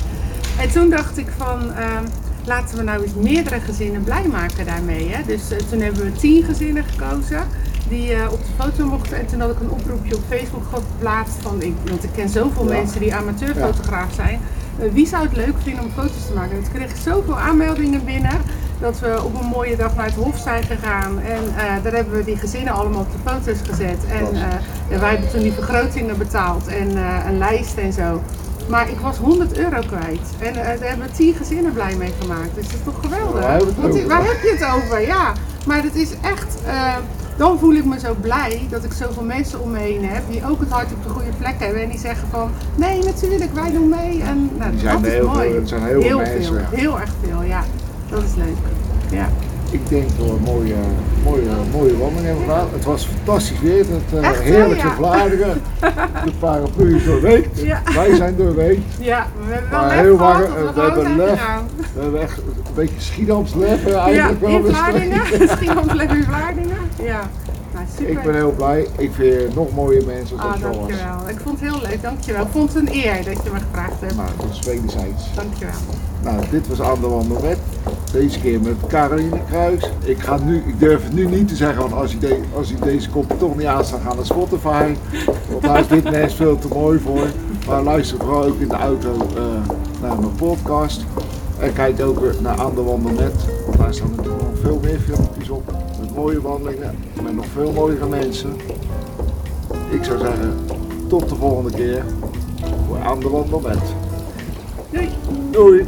En 0.60 0.71
toen 0.71 0.89
dacht 0.89 1.17
ik 1.17 1.28
van, 1.38 1.73
ehm, 1.73 2.04
laten 2.45 2.78
we 2.78 2.84
nou 2.84 3.04
eens 3.04 3.13
meerdere 3.13 3.60
gezinnen 3.60 4.04
blij 4.04 4.28
maken 4.32 4.65
daarmee. 4.65 5.10
Hè? 5.10 5.23
Dus 5.26 5.41
toen 5.69 5.82
hebben 5.82 6.04
we 6.04 6.12
tien 6.12 6.43
gezinnen 6.43 6.84
gekozen 6.84 7.43
die 7.89 8.32
op 8.32 8.39
de 8.39 8.63
foto 8.63 8.88
mochten. 8.88 9.17
En 9.19 9.26
toen 9.26 9.39
had 9.39 9.49
ik 9.52 9.60
een 9.60 9.69
oproepje 9.69 10.15
op 10.15 10.21
Facebook 10.30 10.63
geplaatst 10.73 11.36
van, 11.41 11.62
ik, 11.62 11.73
want 11.89 12.04
ik 12.04 12.10
ken 12.15 12.30
zoveel 12.30 12.65
Ja. 12.67 12.71
mensen 12.78 12.99
die 12.99 13.15
amateurfotograaf 13.15 14.13
zijn. 14.13 14.39
Eh, 14.80 14.92
wie 14.92 15.08
zou 15.08 15.24
het 15.24 15.36
leuk 15.36 15.56
vinden 15.64 15.84
om 15.84 15.92
foto's 15.92 16.28
te 16.28 16.34
maken? 16.34 16.58
En 16.58 16.64
toen 16.64 16.74
kreeg 16.74 16.90
ik 16.90 16.96
zoveel 16.96 17.40
aanmeldingen 17.40 18.06
binnen 18.06 18.42
dat 18.80 19.00
we 19.00 19.22
op 19.24 19.40
een 19.40 19.48
mooie 19.48 19.76
dag 19.76 19.96
naar 19.96 20.06
het 20.06 20.16
Hof 20.16 20.38
zijn 20.38 20.64
gegaan. 20.64 21.20
En 21.20 21.44
eh, 21.58 21.84
daar 21.84 21.94
hebben 21.94 22.18
we 22.18 22.24
die 22.24 22.38
gezinnen 22.38 22.74
allemaal 22.74 23.02
op 23.02 23.12
de 23.12 23.30
foto's 23.30 23.60
gezet. 23.70 24.06
En 24.10 24.26
eh, 24.36 25.00
wij 25.00 25.10
hebben 25.10 25.30
toen 25.30 25.42
die 25.42 25.52
vergrotingen 25.52 26.18
betaald 26.18 26.68
en 26.68 26.98
een 27.28 27.38
lijst 27.38 27.78
en 27.78 27.94
zo. 27.94 28.22
Maar 28.68 28.90
ik 28.90 29.00
was 29.00 29.18
100 29.18 29.58
euro 29.58 29.80
kwijt. 29.88 30.28
En 30.40 30.54
daar 30.54 30.66
hebben 30.66 31.08
we 31.08 31.12
10 31.12 31.34
gezinnen 31.34 31.74
blij 31.74 31.96
mee 31.96 32.14
gemaakt. 32.20 32.56
Dus 32.56 32.66
dat 32.66 32.74
is 32.74 32.84
toch 32.84 33.00
geweldig? 33.02 33.44
Het 33.82 34.06
waar 34.06 34.26
heb 34.26 34.42
je 34.42 34.56
het 34.60 34.74
over? 34.76 35.02
Ja, 35.02 35.34
maar 35.66 35.84
het 35.84 35.96
is 35.96 36.10
echt. 36.22 36.58
Eh, 37.34 37.38
dan 37.39 37.60
voel 37.60 37.74
ik 37.74 37.86
me 37.86 38.00
zo 38.00 38.15
blij 38.22 38.67
dat 38.69 38.84
ik 38.84 38.91
zoveel 38.93 39.24
mensen 39.24 39.62
om 39.62 39.72
me 39.72 39.78
heen 39.80 40.06
heb 40.06 40.22
die 40.30 40.41
ook 40.50 40.60
het 40.60 40.69
hart 40.69 40.91
op 40.91 41.04
de 41.04 41.10
goede 41.10 41.30
plek 41.38 41.56
hebben. 41.58 41.82
En 41.84 41.89
die 41.89 42.00
zeggen 42.00 42.28
van, 42.32 42.50
nee 42.76 43.04
natuurlijk, 43.04 43.54
wij 43.54 43.72
doen 43.72 43.89
mee. 43.89 44.22
En 44.22 44.50
nou, 44.58 44.72
Die 44.72 44.80
zijn 44.80 44.96
dat 44.96 45.06
er 45.06 45.08
is 45.12 45.13
heel 45.17 45.28
mooi. 45.28 45.50
veel, 45.50 45.60
het 45.60 45.69
zijn 45.69 45.84
heel 45.84 46.02
veel 46.02 46.10
veel, 46.10 46.34
mensen. 46.34 46.65
heel 46.72 47.00
erg 47.00 47.10
veel, 47.28 47.41
ja. 47.43 47.63
Dat 48.10 48.24
is 48.24 48.36
leuk. 48.36 48.56
Ja. 49.10 49.30
Ik 49.72 49.89
denk 49.89 50.08
dat 50.17 50.26
we 50.28 50.32
een 50.34 50.41
mooie, 50.41 50.76
mooie, 51.24 51.41
mooie 51.72 51.98
wandeling 51.98 52.26
hebben 52.26 52.43
gedaan. 52.43 52.67
Het 52.74 52.84
was 52.84 53.06
fantastisch 53.06 53.60
weer. 53.60 53.78
Het 53.78 54.22
uh, 54.24 54.30
Echt, 54.30 54.39
heerlijke 54.41 54.88
Ja. 54.88 54.93
Vlaardingen. 54.93 55.62
De 56.26 56.32
paraplu 56.39 56.96
is 56.96 57.06
doorweekt. 57.06 57.60
Ja. 57.62 57.82
Wij 57.93 58.15
zijn 58.15 58.36
doorweekt. 58.36 58.82
ja, 59.00 59.26
we 59.48 59.54
hebben 59.54 59.69
wel 59.72 59.80
Maar 59.82 59.91
heel 59.98 60.17
warm, 60.17 60.41
dat 60.65 60.76
we 60.76 60.82
hebben 60.82 61.15
lef. 61.15 61.41
We 61.96 62.02
hebben 62.02 62.22
echt 62.22 62.38
een 62.38 62.74
beetje 62.76 62.96
Schiedams 63.00 63.54
lef 63.54 63.86
eh, 63.86 63.91
Ja, 63.91 64.04
eigenlijk 64.04 64.41
wel. 64.41 64.50
in 64.50 64.62
Dus, 64.63 64.76
Vlaardingen. 64.76 65.22
Misschien 65.39 65.78
ons 65.80 65.93
lef 65.93 66.12
in 66.13 66.24
Vlaardingen. 66.24 66.78
Ja, 67.04 67.30
nou 67.74 67.86
super. 67.98 68.12
Ik 68.12 68.22
ben 68.24 68.34
heel 68.34 68.52
blij. 68.52 68.80
Ik 68.98 69.12
vind 69.13 69.34
je 69.34 69.48
nog 69.56 69.74
mooie 69.76 70.02
mensen 70.06 70.39
als 70.39 70.46
Ah, 70.56 70.62
was. 70.62 70.76
dankjewel. 70.78 71.30
Ik 71.30 71.38
vond 71.44 71.60
het 71.60 71.70
heel 71.72 71.82
leuk, 71.89 72.02
dankjewel. 72.02 72.42
Ik 72.42 72.52
vond 72.52 72.74
het 72.74 72.88
een 72.88 72.94
eer 72.94 73.16
dat 73.24 73.44
je 73.44 73.50
me 73.54 73.60
gevraagd 73.60 74.00
hebt. 74.02 74.16
Nou, 74.16 74.30
dat 74.38 74.50
is 74.52 74.60
wederzijds. 74.60 75.24
Dankjewel. 75.36 75.74
Nou, 76.24 76.44
dit 76.52 76.68
was 76.68 76.82
Aan 76.82 77.02
de 77.02 77.08
Wandel 77.08 77.39
met. 77.42 77.58
Deze 78.12 78.39
keer 78.39 78.60
met 78.62 78.76
Caroline 78.88 79.38
Kruis. 79.50 79.89
Ik, 80.04 80.20
ga 80.20 80.38
nu, 80.44 80.63
ik 80.68 80.80
durf 80.80 81.04
het 81.04 81.13
nu 81.13 81.26
niet 81.28 81.48
te 81.48 81.56
zeggen, 81.56 81.82
want 81.82 81.94
als 81.94 82.20
de, 82.20 82.39
als 82.56 82.70
hij 82.70 82.80
deze 82.80 83.10
kop 83.10 83.34
toch 83.39 83.58
niet 83.58 83.66
aanstaat, 83.68 84.00
ga 84.06 84.13
naar 84.13 84.26
Spotify. 84.26 84.94
Want 85.50 85.62
daar 85.62 85.80
is 85.80 85.88
dit 85.88 86.04
nest 86.04 86.36
veel 86.36 86.60
te 86.60 86.68
mooi 86.68 87.00
voor. 87.00 87.28
Maar 87.68 87.84
luister 87.84 88.18
vooral 88.18 88.44
ook 88.44 88.60
in 88.60 88.68
de 88.68 88.76
auto 88.76 89.12
eh, 89.36 89.44
naar 90.02 90.20
mijn 90.20 90.36
podcast. 90.36 91.06
En 91.60 91.74
kijk 91.74 92.02
ook 92.02 92.20
weer 92.20 92.36
naar 92.42 92.60
Aan 92.60 92.76
de 92.76 92.82
Wandel 92.82 93.12
met. 93.12 93.34
Want 93.66 93.78
daar 93.78 93.94
staan 93.94 94.10
natuurlijk 94.16 94.44
nog 94.44 94.60
veel 94.62 94.80
meer 94.84 95.00
filmpjes 95.00 95.50
op. 95.50 95.72
Mooie 96.15 96.41
wandelingen. 96.41 96.95
Met 97.23 97.36
nog 97.36 97.45
veel 97.45 97.71
mooiere 97.71 98.08
mensen. 98.08 98.56
Ik 99.89 100.04
zou 100.04 100.19
zeggen, 100.19 100.54
tot 101.08 101.30
de 101.30 101.36
volgende 101.36 101.71
keer. 101.71 102.04
Voor 102.88 102.99
Aan 102.99 103.19
de 103.19 103.30
Wandel 103.30 103.60
met. 103.60 103.80
Doei. 104.91 105.10
Doei! 105.52 105.86